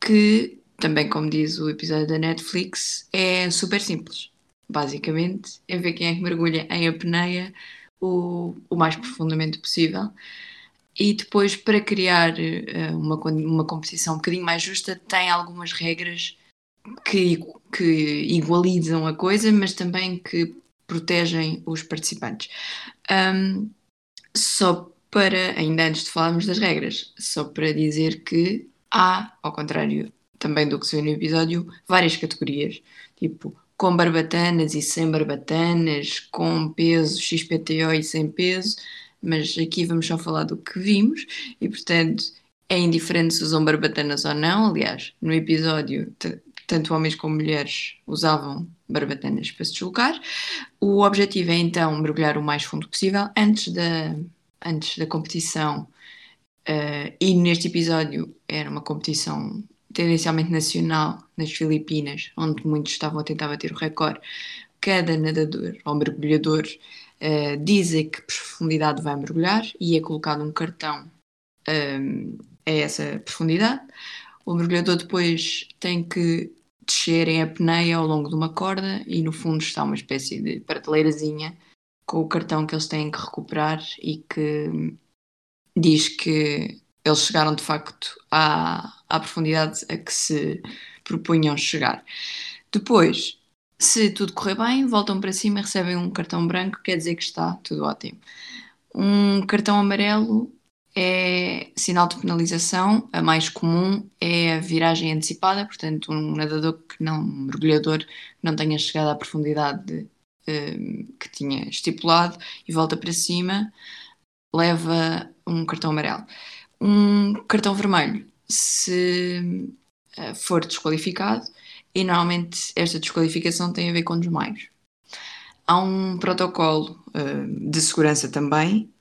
que 0.00 0.58
também, 0.78 1.08
como 1.08 1.30
diz 1.30 1.60
o 1.60 1.70
episódio 1.70 2.08
da 2.08 2.18
Netflix, 2.18 3.08
é 3.12 3.48
super 3.52 3.80
simples. 3.80 4.33
Basicamente, 4.68 5.60
é 5.68 5.78
ver 5.78 5.92
quem 5.92 6.08
é 6.08 6.14
que 6.14 6.20
mergulha 6.20 6.66
em 6.70 6.88
apneia 6.88 7.52
o, 8.00 8.56
o 8.68 8.76
mais 8.76 8.96
profundamente 8.96 9.58
possível 9.58 10.10
e 10.98 11.12
depois 11.14 11.56
para 11.56 11.80
criar 11.80 12.34
uh, 12.34 12.98
uma, 12.98 13.16
uma 13.16 13.66
competição 13.66 14.14
um 14.14 14.18
bocadinho 14.18 14.44
mais 14.44 14.62
justa 14.62 15.00
tem 15.08 15.28
algumas 15.30 15.72
regras 15.72 16.36
que, 17.04 17.38
que 17.72 17.84
igualizam 18.28 19.06
a 19.06 19.14
coisa, 19.14 19.50
mas 19.50 19.72
também 19.72 20.18
que 20.18 20.54
protegem 20.86 21.62
os 21.66 21.82
participantes. 21.82 22.48
Um, 23.10 23.70
só 24.36 24.90
para, 25.10 25.58
ainda 25.58 25.86
antes 25.86 26.04
de 26.04 26.10
falarmos 26.10 26.46
das 26.46 26.58
regras, 26.58 27.12
só 27.18 27.44
para 27.44 27.72
dizer 27.72 28.22
que 28.22 28.68
há, 28.90 29.36
ao 29.42 29.52
contrário 29.52 30.12
também 30.38 30.68
do 30.68 30.78
que 30.78 30.86
se 30.86 30.96
vê 30.96 31.02
no 31.02 31.08
episódio, 31.08 31.72
várias 31.86 32.16
categorias, 32.16 32.82
tipo 33.16 33.56
com 33.76 33.96
barbatanas 33.96 34.74
e 34.74 34.82
sem 34.82 35.10
barbatanas, 35.10 36.20
com 36.30 36.70
peso 36.72 37.20
XPTO 37.20 37.92
e 37.92 38.02
sem 38.02 38.30
peso, 38.30 38.76
mas 39.20 39.56
aqui 39.58 39.84
vamos 39.84 40.06
só 40.06 40.18
falar 40.18 40.44
do 40.44 40.56
que 40.56 40.78
vimos 40.78 41.26
e, 41.60 41.68
portanto, 41.68 42.24
é 42.68 42.78
indiferente 42.78 43.34
se 43.34 43.44
usam 43.44 43.64
barbatanas 43.64 44.24
ou 44.24 44.34
não. 44.34 44.66
Aliás, 44.70 45.12
no 45.20 45.32
episódio, 45.32 46.12
tanto 46.66 46.94
homens 46.94 47.14
como 47.14 47.36
mulheres 47.36 47.96
usavam 48.06 48.68
barbatanas 48.88 49.50
para 49.50 49.64
se 49.64 49.72
deslocar. 49.72 50.20
O 50.80 51.02
objetivo 51.02 51.50
é 51.50 51.56
então 51.56 51.96
mergulhar 52.00 52.38
o 52.38 52.42
mais 52.42 52.64
fundo 52.64 52.88
possível 52.88 53.28
antes 53.36 53.72
da, 53.72 54.16
antes 54.64 54.98
da 54.98 55.06
competição. 55.06 55.86
Uh, 56.66 57.12
e 57.20 57.34
neste 57.34 57.68
episódio 57.68 58.34
era 58.48 58.70
uma 58.70 58.80
competição 58.80 59.62
tendencialmente 59.94 60.50
nacional 60.50 61.24
nas 61.36 61.50
Filipinas, 61.52 62.32
onde 62.36 62.66
muitos 62.66 62.92
estavam 62.92 63.20
a 63.20 63.24
tentar 63.24 63.48
bater 63.48 63.72
o 63.72 63.76
recorde. 63.76 64.20
Cada 64.80 65.16
nadador 65.16 65.76
ou 65.84 65.94
mergulhador 65.94 66.64
uh, 66.66 67.64
diz 67.64 67.94
a 67.94 68.04
que 68.04 68.22
profundidade 68.22 69.02
vai 69.02 69.16
mergulhar 69.16 69.64
e 69.80 69.96
é 69.96 70.00
colocado 70.00 70.44
um 70.44 70.52
cartão 70.52 71.10
um, 71.68 72.36
a 72.66 72.70
essa 72.70 73.18
profundidade. 73.24 73.82
O 74.44 74.54
mergulhador 74.54 74.96
depois 74.96 75.68
tem 75.80 76.04
que 76.06 76.52
descer 76.86 77.28
em 77.28 77.40
apneia 77.40 77.96
ao 77.96 78.06
longo 78.06 78.28
de 78.28 78.34
uma 78.34 78.52
corda 78.52 79.02
e 79.06 79.22
no 79.22 79.32
fundo 79.32 79.62
está 79.62 79.84
uma 79.84 79.94
espécie 79.94 80.40
de 80.42 80.60
prateleirazinha 80.60 81.56
com 82.06 82.20
o 82.20 82.28
cartão 82.28 82.66
que 82.66 82.74
eles 82.74 82.86
têm 82.86 83.10
que 83.10 83.18
recuperar 83.18 83.82
e 84.02 84.18
que 84.18 84.94
diz 85.76 86.08
que 86.08 86.83
eles 87.04 87.20
chegaram 87.26 87.54
de 87.54 87.62
facto 87.62 88.16
à, 88.30 89.02
à 89.08 89.20
profundidade 89.20 89.84
a 89.88 89.96
que 89.96 90.12
se 90.12 90.62
propunham 91.04 91.56
chegar. 91.56 92.04
Depois, 92.72 93.38
se 93.78 94.10
tudo 94.10 94.32
correr 94.32 94.56
bem, 94.56 94.86
voltam 94.86 95.20
para 95.20 95.32
cima 95.32 95.60
e 95.60 95.62
recebem 95.62 95.96
um 95.96 96.10
cartão 96.10 96.46
branco, 96.46 96.82
quer 96.82 96.96
dizer 96.96 97.14
que 97.16 97.22
está 97.22 97.54
tudo 97.62 97.84
ótimo. 97.84 98.20
Um 98.94 99.44
cartão 99.46 99.78
amarelo 99.80 100.52
é 100.96 101.72
sinal 101.76 102.08
de 102.08 102.16
penalização. 102.20 103.08
A 103.12 103.20
mais 103.22 103.48
comum 103.48 104.08
é 104.20 104.54
a 104.54 104.60
viragem 104.60 105.12
antecipada, 105.12 105.66
portanto, 105.66 106.12
um 106.12 106.36
nadador 106.36 106.74
que 106.84 107.02
não, 107.02 107.20
um 107.20 107.46
mergulhador, 107.46 108.04
não 108.42 108.54
tenha 108.56 108.78
chegado 108.78 109.08
à 109.10 109.16
profundidade 109.16 110.08
um, 110.48 111.06
que 111.18 111.28
tinha 111.30 111.68
estipulado 111.68 112.38
e 112.68 112.72
volta 112.72 112.96
para 112.96 113.12
cima, 113.12 113.72
leva 114.54 115.30
um 115.46 115.64
cartão 115.66 115.90
amarelo. 115.90 116.24
Um 116.80 117.34
cartão 117.44 117.74
vermelho, 117.74 118.26
se 118.48 119.70
uh, 120.18 120.34
for 120.34 120.64
desqualificado, 120.64 121.46
e 121.94 122.04
normalmente 122.04 122.72
esta 122.74 122.98
desqualificação 122.98 123.72
tem 123.72 123.90
a 123.90 123.92
ver 123.92 124.02
com 124.02 124.18
desmaios. 124.18 124.68
Há 125.66 125.78
um 125.78 126.18
protocolo 126.18 127.02
uh, 127.08 127.70
de 127.70 127.80
segurança 127.80 128.28
também 128.28 128.92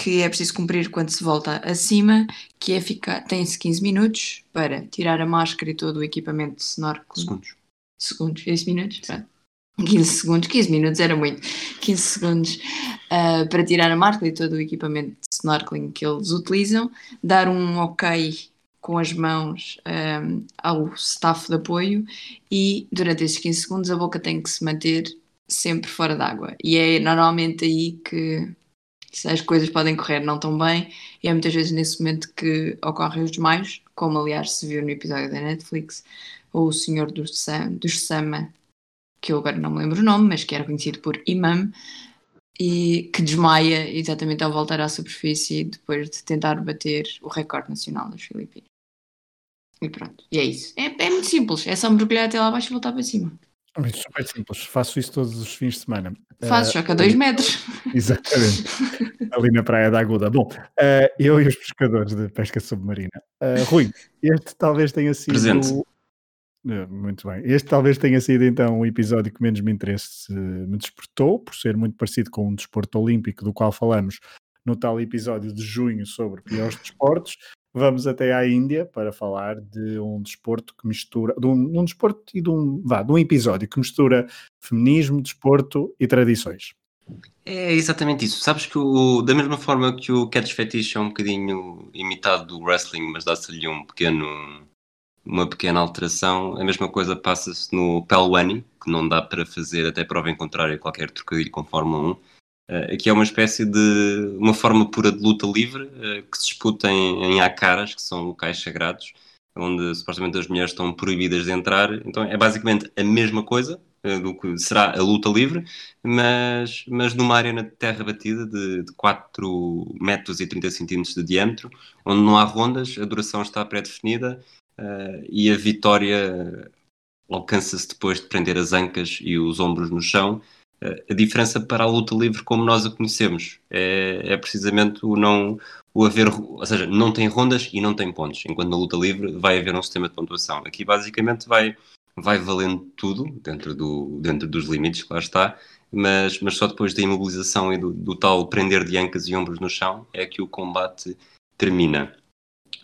que 0.00 0.22
é 0.22 0.28
preciso 0.28 0.54
cumprir 0.54 0.90
quando 0.90 1.10
se 1.10 1.22
volta 1.22 1.58
acima, 1.58 2.26
que 2.58 2.72
é 2.72 2.80
ficar, 2.80 3.20
tem-se 3.20 3.58
15 3.58 3.82
minutos 3.82 4.44
para 4.50 4.86
tirar 4.86 5.20
a 5.20 5.26
máscara 5.26 5.70
e 5.70 5.74
todo 5.74 5.98
o 5.98 6.02
equipamento 6.02 6.56
de 6.56 6.62
snorkeling. 6.62 7.20
Segundos. 7.20 7.54
Segundos, 7.98 8.42
15 8.42 8.66
minutos? 8.66 9.00
Pronto. 9.80 9.90
15 9.90 10.10
segundos, 10.10 10.48
15 10.48 10.70
minutos 10.70 11.00
era 11.00 11.16
muito, 11.16 11.40
15 11.80 12.02
segundos 12.02 12.56
uh, 12.56 13.48
para 13.48 13.64
tirar 13.64 13.90
a 13.90 13.96
máscara 13.96 14.28
e 14.28 14.34
todo 14.34 14.52
o 14.52 14.60
equipamento 14.60 15.10
de 15.10 15.28
snorkeling 15.32 15.90
que 15.90 16.04
eles 16.04 16.30
utilizam, 16.30 16.90
dar 17.22 17.48
um 17.48 17.78
ok 17.78 18.50
com 18.80 18.98
as 18.98 19.12
mãos 19.12 19.78
um, 19.86 20.46
ao 20.58 20.94
staff 20.94 21.48
de 21.48 21.54
apoio 21.54 22.04
e 22.50 22.88
durante 22.90 23.24
esses 23.24 23.38
15 23.38 23.60
segundos 23.62 23.90
a 23.90 23.96
boca 23.96 24.18
tem 24.18 24.40
que 24.42 24.50
se 24.50 24.64
manter 24.64 25.04
sempre 25.48 25.90
fora 25.90 26.16
d'água. 26.16 26.56
E 26.62 26.76
é 26.76 26.98
normalmente 26.98 27.64
aí 27.64 27.92
que 28.04 28.48
as 29.26 29.40
coisas 29.40 29.68
podem 29.68 29.96
correr 29.96 30.20
não 30.20 30.38
tão 30.38 30.56
bem 30.56 30.92
e 31.22 31.28
é 31.28 31.32
muitas 31.32 31.52
vezes 31.52 31.72
nesse 31.72 32.00
momento 32.00 32.32
que 32.34 32.78
ocorrem 32.82 33.24
os 33.24 33.30
desmaios, 33.30 33.82
como 33.94 34.18
aliás 34.18 34.52
se 34.52 34.66
viu 34.66 34.82
no 34.82 34.90
episódio 34.90 35.30
da 35.30 35.40
Netflix, 35.40 36.04
ou 36.52 36.68
o 36.68 36.72
senhor 36.72 37.10
dos, 37.12 37.46
dos 37.80 38.06
Sama, 38.06 38.52
que 39.20 39.32
eu 39.32 39.38
agora 39.38 39.56
não 39.56 39.70
me 39.70 39.78
lembro 39.78 40.00
o 40.00 40.04
nome, 40.04 40.28
mas 40.28 40.44
que 40.44 40.54
era 40.54 40.64
conhecido 40.64 41.00
por 41.00 41.20
Imam, 41.26 41.70
e 42.60 43.10
que 43.14 43.22
desmaia 43.22 43.90
exatamente 43.90 44.44
ao 44.44 44.52
voltar 44.52 44.80
à 44.80 44.88
superfície 44.88 45.64
depois 45.64 46.10
de 46.10 46.22
tentar 46.22 46.62
bater 46.62 47.06
o 47.22 47.28
recorde 47.28 47.70
nacional 47.70 48.10
das 48.10 48.20
Filipinas. 48.20 48.68
E 49.80 49.88
pronto, 49.88 50.24
e 50.30 50.38
é 50.38 50.44
isso. 50.44 50.74
É, 50.76 51.06
é 51.06 51.08
muito 51.08 51.26
simples, 51.26 51.66
é 51.66 51.74
só 51.74 51.88
mergulhar 51.88 52.26
até 52.26 52.38
lá 52.38 52.48
abaixo 52.48 52.68
e 52.68 52.72
voltar 52.72 52.92
para 52.92 53.02
cima. 53.02 53.32
É 53.78 53.88
super 53.88 54.26
simples, 54.26 54.64
faço 54.64 54.98
isso 54.98 55.12
todos 55.12 55.36
os 55.36 55.54
fins 55.54 55.74
de 55.74 55.80
semana. 55.80 56.12
Faço, 56.42 56.70
uh, 56.70 56.72
só 56.74 56.82
que 56.82 56.92
a 56.92 56.94
dois 56.94 57.14
metros. 57.14 57.64
Exatamente, 57.94 58.64
ali 59.32 59.50
na 59.52 59.62
Praia 59.62 59.90
da 59.90 60.00
Aguda. 60.00 60.28
Bom, 60.28 60.50
uh, 60.52 61.08
eu 61.18 61.40
e 61.40 61.48
os 61.48 61.56
pescadores 61.56 62.14
de 62.14 62.28
pesca 62.28 62.60
submarina. 62.60 63.22
Uh, 63.40 63.64
Rui, 63.64 63.90
este 64.22 64.54
talvez 64.56 64.92
tenha 64.92 65.14
sido. 65.14 65.32
Presente. 65.32 65.82
Muito 66.64 67.26
bem. 67.26 67.42
Este 67.44 67.68
talvez 67.68 67.96
tenha 67.96 68.20
sido 68.20 68.44
então 68.44 68.80
o 68.80 68.86
episódio 68.86 69.32
que 69.32 69.42
menos 69.42 69.60
me 69.60 69.72
interesse 69.72 70.32
me 70.32 70.76
despertou, 70.76 71.38
por 71.38 71.54
ser 71.54 71.76
muito 71.76 71.96
parecido 71.96 72.30
com 72.30 72.48
um 72.48 72.54
desporto 72.54 72.98
olímpico 72.98 73.44
do 73.44 73.52
qual 73.52 73.72
falamos 73.72 74.20
no 74.64 74.76
tal 74.76 75.00
episódio 75.00 75.54
de 75.54 75.62
junho 75.62 76.04
sobre 76.04 76.42
piores 76.42 76.76
desportos. 76.76 77.38
Vamos 77.72 78.06
até 78.06 78.32
à 78.32 78.46
Índia 78.46 78.84
para 78.84 79.12
falar 79.12 79.60
de 79.60 79.98
um 79.98 80.20
desporto 80.20 80.74
que 80.76 80.86
mistura, 80.86 81.34
de 81.38 81.46
um, 81.46 81.80
um 81.80 81.84
desporto 81.84 82.24
e 82.34 82.42
de 82.42 82.50
um, 82.50 82.82
vá, 82.84 83.02
de 83.02 83.12
um 83.12 83.18
episódio 83.18 83.68
que 83.68 83.78
mistura 83.78 84.26
feminismo, 84.60 85.22
desporto 85.22 85.94
e 85.98 86.06
tradições. 86.06 86.74
É 87.44 87.72
exatamente 87.72 88.24
isso. 88.24 88.40
Sabes 88.40 88.66
que 88.66 88.76
o, 88.76 89.22
da 89.22 89.34
mesma 89.34 89.56
forma 89.56 89.96
que 89.96 90.12
o 90.12 90.28
Catch 90.28 90.52
Fetish 90.52 90.96
é 90.96 91.00
um 91.00 91.08
bocadinho 91.08 91.90
imitado 91.94 92.46
do 92.46 92.64
wrestling, 92.64 93.10
mas 93.12 93.24
dá-se-lhe 93.24 93.66
um 93.66 93.84
pequeno, 93.84 94.26
uma 95.24 95.48
pequena 95.48 95.80
alteração, 95.80 96.56
a 96.56 96.64
mesma 96.64 96.88
coisa 96.88 97.14
passa-se 97.16 97.74
no 97.74 98.04
Pelwani, 98.06 98.64
que 98.82 98.90
não 98.90 99.08
dá 99.08 99.22
para 99.22 99.46
fazer 99.46 99.86
até 99.86 100.04
prova 100.04 100.30
em 100.30 100.36
contrário 100.36 100.78
qualquer 100.78 101.10
trocadilho 101.10 101.50
com 101.50 101.64
Fórmula 101.64 102.12
1 102.12 102.30
Uh, 102.70 102.94
aqui 102.94 103.08
é 103.08 103.12
uma 103.12 103.24
espécie 103.24 103.64
de 103.64 104.36
uma 104.38 104.54
forma 104.54 104.88
pura 104.88 105.10
de 105.10 105.20
luta 105.20 105.44
livre 105.44 105.86
uh, 105.86 106.22
que 106.30 106.38
se 106.38 106.50
disputa 106.50 106.88
em, 106.88 107.24
em 107.24 107.40
Akaras, 107.40 107.96
que 107.96 108.00
são 108.00 108.22
locais 108.22 108.62
sagrados, 108.62 109.12
onde 109.56 109.92
supostamente 109.96 110.38
as 110.38 110.46
mulheres 110.46 110.70
estão 110.70 110.92
proibidas 110.92 111.44
de 111.44 111.50
entrar. 111.50 111.92
Então 112.06 112.22
é 112.22 112.36
basicamente 112.36 112.88
a 112.96 113.02
mesma 113.02 113.42
coisa 113.42 113.80
uh, 114.04 114.20
do 114.20 114.38
que 114.38 114.56
será 114.56 114.96
a 114.96 115.02
luta 115.02 115.28
livre, 115.28 115.64
mas, 116.00 116.84
mas 116.86 117.12
numa 117.12 117.36
área 117.36 117.52
na 117.52 117.64
terra 117.64 118.04
batida 118.04 118.46
de, 118.46 118.84
de 118.84 118.92
4 118.92 119.96
metros 120.00 120.38
e 120.38 120.46
30 120.46 120.70
centímetros 120.70 121.16
de 121.16 121.24
diâmetro, 121.24 121.68
onde 122.06 122.22
não 122.22 122.38
há 122.38 122.44
rondas, 122.44 122.96
a 122.98 123.04
duração 123.04 123.42
está 123.42 123.64
pré-definida 123.64 124.40
e 125.28 125.50
a 125.50 125.56
vitória 125.56 126.70
alcança-se 127.28 127.88
depois 127.88 128.20
de 128.20 128.26
prender 128.26 128.56
as 128.58 128.72
ancas 128.72 129.18
e 129.20 129.38
os 129.38 129.60
ombros 129.60 129.90
no 129.90 130.00
chão 130.00 130.40
a 131.08 131.14
diferença 131.14 131.60
para 131.60 131.84
a 131.84 131.86
luta 131.86 132.14
livre 132.14 132.42
como 132.42 132.64
nós 132.64 132.86
a 132.86 132.90
conhecemos 132.90 133.60
é, 133.70 134.22
é, 134.24 134.36
precisamente 134.38 135.04
o 135.04 135.14
não 135.14 135.58
o 135.92 136.04
haver, 136.04 136.28
ou 136.28 136.64
seja, 136.64 136.86
não 136.86 137.12
tem 137.12 137.26
rondas 137.26 137.68
e 137.72 137.80
não 137.80 137.94
tem 137.94 138.12
pontos, 138.12 138.42
enquanto 138.46 138.68
na 138.68 138.76
luta 138.76 138.96
livre 138.96 139.32
vai 139.32 139.58
haver 139.58 139.74
um 139.74 139.82
sistema 139.82 140.08
de 140.08 140.14
pontuação. 140.14 140.58
Aqui 140.58 140.84
basicamente 140.84 141.48
vai, 141.48 141.76
vai 142.16 142.38
valendo 142.38 142.90
tudo, 142.96 143.24
dentro, 143.42 143.74
do, 143.74 144.18
dentro 144.20 144.46
dos 144.46 144.66
limites, 144.66 145.06
lá 145.08 145.18
está, 145.18 145.58
mas, 145.90 146.40
mas 146.40 146.56
só 146.56 146.66
depois 146.66 146.94
da 146.94 147.02
imobilização 147.02 147.72
e 147.72 147.78
do, 147.78 147.92
do 147.92 148.14
tal 148.14 148.46
prender 148.46 148.84
de 148.84 148.96
ancas 148.96 149.26
e 149.26 149.34
ombros 149.34 149.58
no 149.58 149.68
chão 149.68 150.06
é 150.12 150.24
que 150.26 150.40
o 150.40 150.46
combate 150.46 151.16
termina. 151.58 152.14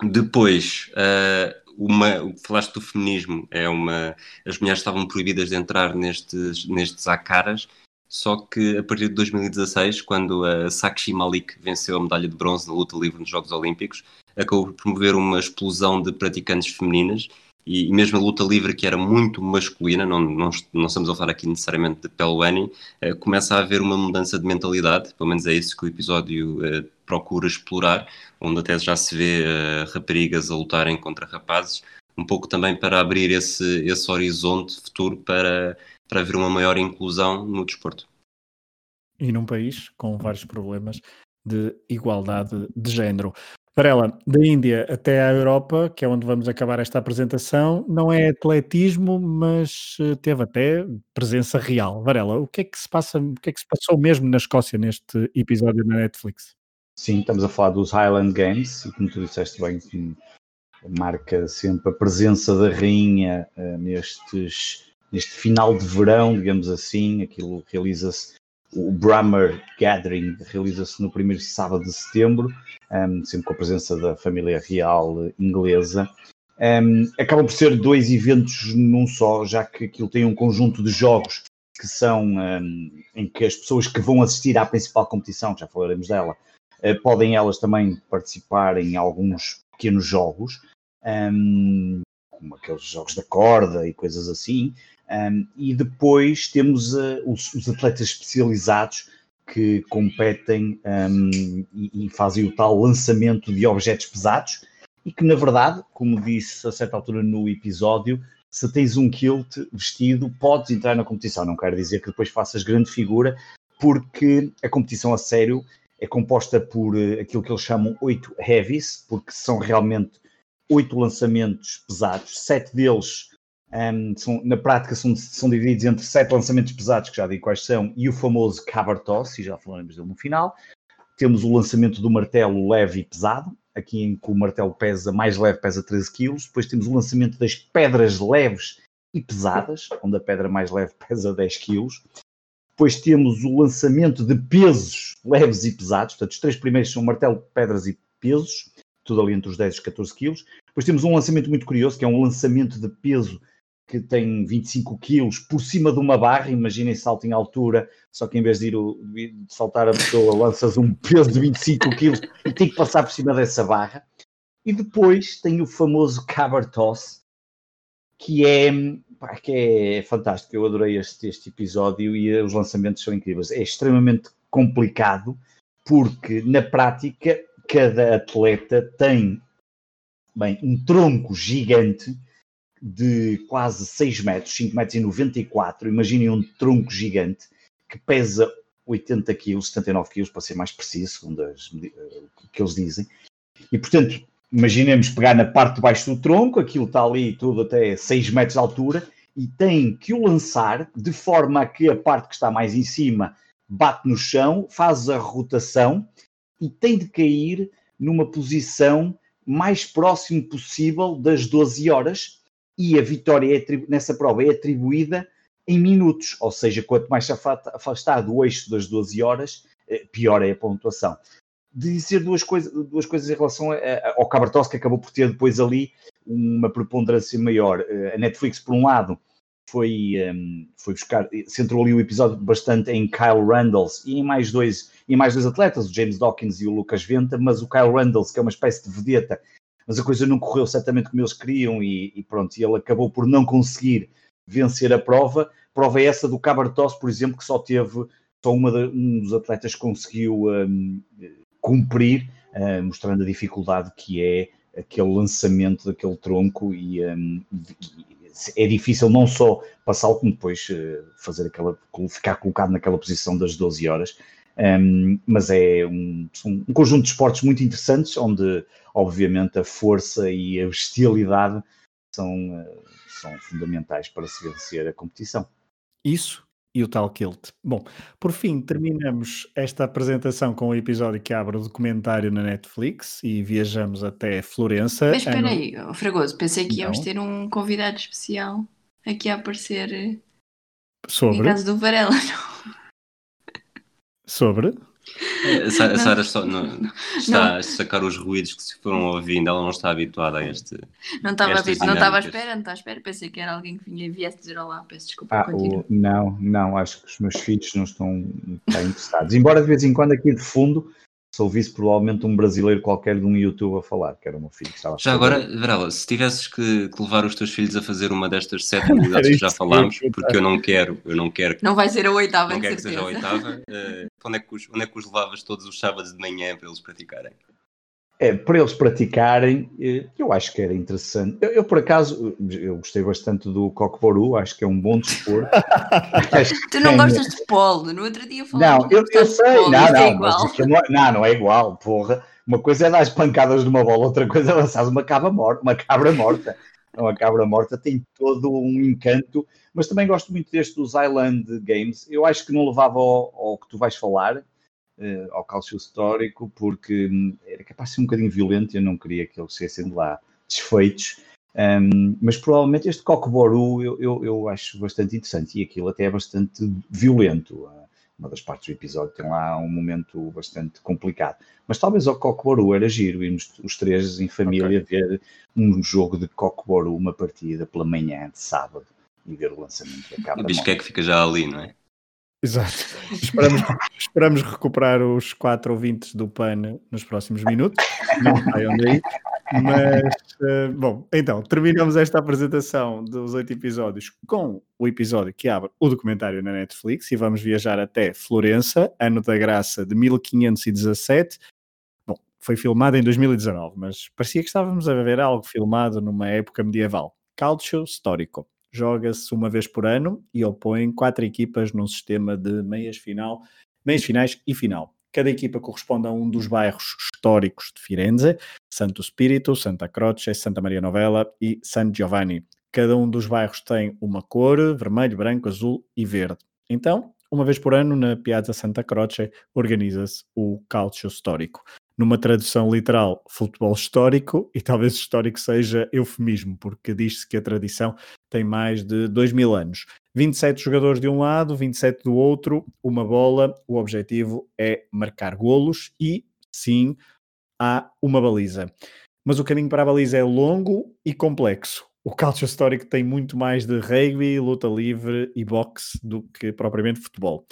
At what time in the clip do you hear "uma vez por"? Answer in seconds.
409.35-409.87, 427.31-427.73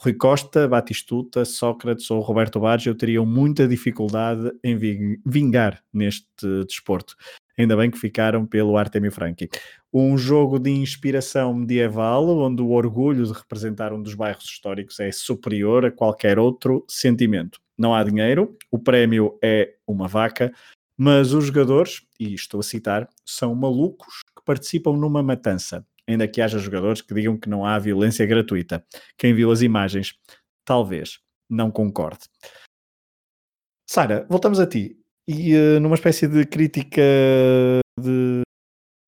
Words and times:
Rui 0.00 0.14
Costa, 0.14 0.68
Batistuta, 0.68 1.44
Sócrates 1.44 2.08
ou 2.08 2.20
Roberto 2.20 2.60
Baggio 2.60 2.94
teriam 2.94 3.26
muita 3.26 3.66
dificuldade 3.66 4.52
em 4.62 4.76
ving- 4.76 5.20
vingar 5.26 5.82
neste 5.92 6.24
desporto. 6.68 7.16
Ainda 7.58 7.76
bem 7.76 7.90
que 7.90 7.98
ficaram 7.98 8.46
pelo 8.46 8.76
Artemio 8.76 9.10
Franchi. 9.10 9.48
Um 9.92 10.16
jogo 10.16 10.60
de 10.60 10.70
inspiração 10.70 11.52
medieval, 11.52 12.28
onde 12.28 12.62
o 12.62 12.70
orgulho 12.70 13.26
de 13.26 13.32
representar 13.32 13.92
um 13.92 14.00
dos 14.00 14.14
bairros 14.14 14.44
históricos 14.44 15.00
é 15.00 15.10
superior 15.10 15.84
a 15.86 15.90
qualquer 15.90 16.38
outro 16.38 16.84
sentimento. 16.88 17.60
Não 17.76 17.92
há 17.92 18.04
dinheiro, 18.04 18.56
o 18.70 18.78
prémio 18.78 19.36
é 19.42 19.74
uma 19.84 20.06
vaca, 20.06 20.52
mas 20.96 21.32
os 21.32 21.46
jogadores, 21.46 22.02
e 22.20 22.34
estou 22.34 22.60
a 22.60 22.62
citar, 22.62 23.08
são 23.24 23.52
malucos 23.52 24.22
que 24.36 24.44
participam 24.44 24.96
numa 24.96 25.24
matança. 25.24 25.84
Ainda 26.08 26.26
que 26.26 26.40
haja 26.40 26.58
jogadores 26.58 27.02
que 27.02 27.12
digam 27.12 27.36
que 27.36 27.50
não 27.50 27.66
há 27.66 27.78
violência 27.78 28.24
gratuita. 28.24 28.82
Quem 29.18 29.34
viu 29.34 29.50
as 29.50 29.60
imagens, 29.60 30.14
talvez 30.64 31.20
não 31.48 31.70
concorde. 31.70 32.20
Sara, 33.86 34.26
voltamos 34.28 34.58
a 34.58 34.66
ti. 34.66 34.98
E 35.26 35.54
uh, 35.54 35.80
numa 35.80 35.94
espécie 35.94 36.26
de 36.26 36.46
crítica 36.46 37.02
de 38.00 38.40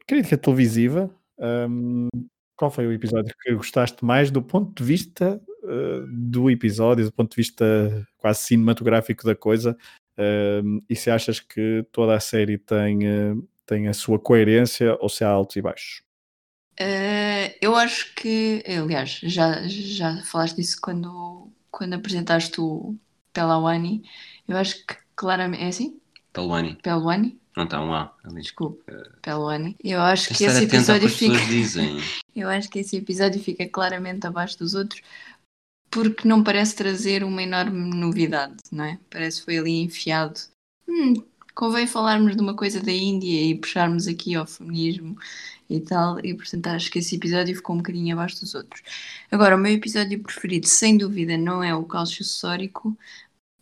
crítica 0.06 0.36
televisiva, 0.36 1.10
um, 1.38 2.08
qual 2.56 2.70
foi 2.70 2.86
o 2.86 2.92
episódio 2.92 3.34
que 3.42 3.54
gostaste 3.54 4.04
mais 4.04 4.30
do 4.30 4.42
ponto 4.42 4.74
de 4.74 4.84
vista 4.86 5.40
uh, 5.62 6.06
do 6.06 6.50
episódio, 6.50 7.06
do 7.06 7.12
ponto 7.12 7.30
de 7.30 7.36
vista 7.36 8.06
quase 8.18 8.40
cinematográfico 8.40 9.24
da 9.24 9.34
coisa? 9.34 9.74
Uh, 10.18 10.82
e 10.88 10.94
se 10.94 11.10
achas 11.10 11.40
que 11.40 11.86
toda 11.90 12.14
a 12.14 12.20
série 12.20 12.58
tem, 12.58 13.00
tem 13.64 13.88
a 13.88 13.94
sua 13.94 14.18
coerência 14.18 14.98
ou 15.00 15.08
se 15.08 15.24
há 15.24 15.28
altos 15.30 15.56
e 15.56 15.62
baixos? 15.62 16.09
Uh, 16.80 17.52
eu 17.60 17.76
acho 17.76 18.14
que, 18.14 18.64
aliás, 18.66 19.20
já, 19.22 19.66
já 19.66 20.22
falaste 20.22 20.56
disso 20.56 20.78
quando, 20.80 21.50
quando 21.70 21.94
apresentaste 21.94 22.60
o 22.60 22.96
Pelawani. 23.32 24.02
Eu 24.48 24.56
acho 24.56 24.86
que 24.86 24.96
claramente. 25.14 25.62
É 25.62 25.68
assim? 25.68 26.00
Pelwani. 26.32 26.76
Pelwani? 26.82 27.38
Não 27.56 27.64
está 27.64 27.82
um 27.82 27.92
A 27.92 28.14
ali. 28.24 28.40
Desculpe, 28.40 28.82
Pelwani. 29.20 29.76
Eu 29.82 30.00
acho 30.00 30.32
que 30.34 30.44
esse 30.44 30.64
episódio 30.64 31.08
fica. 31.08 31.38
dizem. 31.46 31.98
Eu 32.34 32.48
acho 32.48 32.70
que 32.70 32.78
esse 32.78 32.96
episódio 32.96 33.42
fica 33.42 33.68
claramente 33.68 34.26
abaixo 34.26 34.56
dos 34.58 34.74
outros 34.74 35.02
porque 35.90 36.26
não 36.26 36.44
parece 36.44 36.76
trazer 36.76 37.24
uma 37.24 37.42
enorme 37.42 37.94
novidade, 37.94 38.54
não 38.70 38.84
é? 38.84 38.98
Parece 39.10 39.40
que 39.40 39.44
foi 39.46 39.58
ali 39.58 39.82
enfiado. 39.82 40.38
Hum, 40.88 41.14
convém 41.60 41.86
falarmos 41.86 42.34
de 42.34 42.40
uma 42.40 42.56
coisa 42.56 42.80
da 42.80 42.90
Índia 42.90 43.50
e 43.50 43.54
puxarmos 43.54 44.08
aqui 44.08 44.34
ao 44.34 44.46
feminismo 44.46 45.14
e 45.68 45.78
tal, 45.78 46.18
e 46.24 46.34
portanto 46.34 46.68
acho 46.68 46.90
que 46.90 47.00
esse 47.00 47.16
episódio 47.16 47.54
ficou 47.54 47.74
um 47.74 47.80
bocadinho 47.80 48.14
abaixo 48.14 48.40
dos 48.40 48.54
outros. 48.54 48.82
Agora, 49.30 49.56
o 49.56 49.58
meu 49.58 49.70
episódio 49.70 50.22
preferido, 50.22 50.66
sem 50.66 50.96
dúvida, 50.96 51.36
não 51.36 51.62
é 51.62 51.74
o 51.74 51.84
cálcio 51.84 52.22
histórico, 52.22 52.96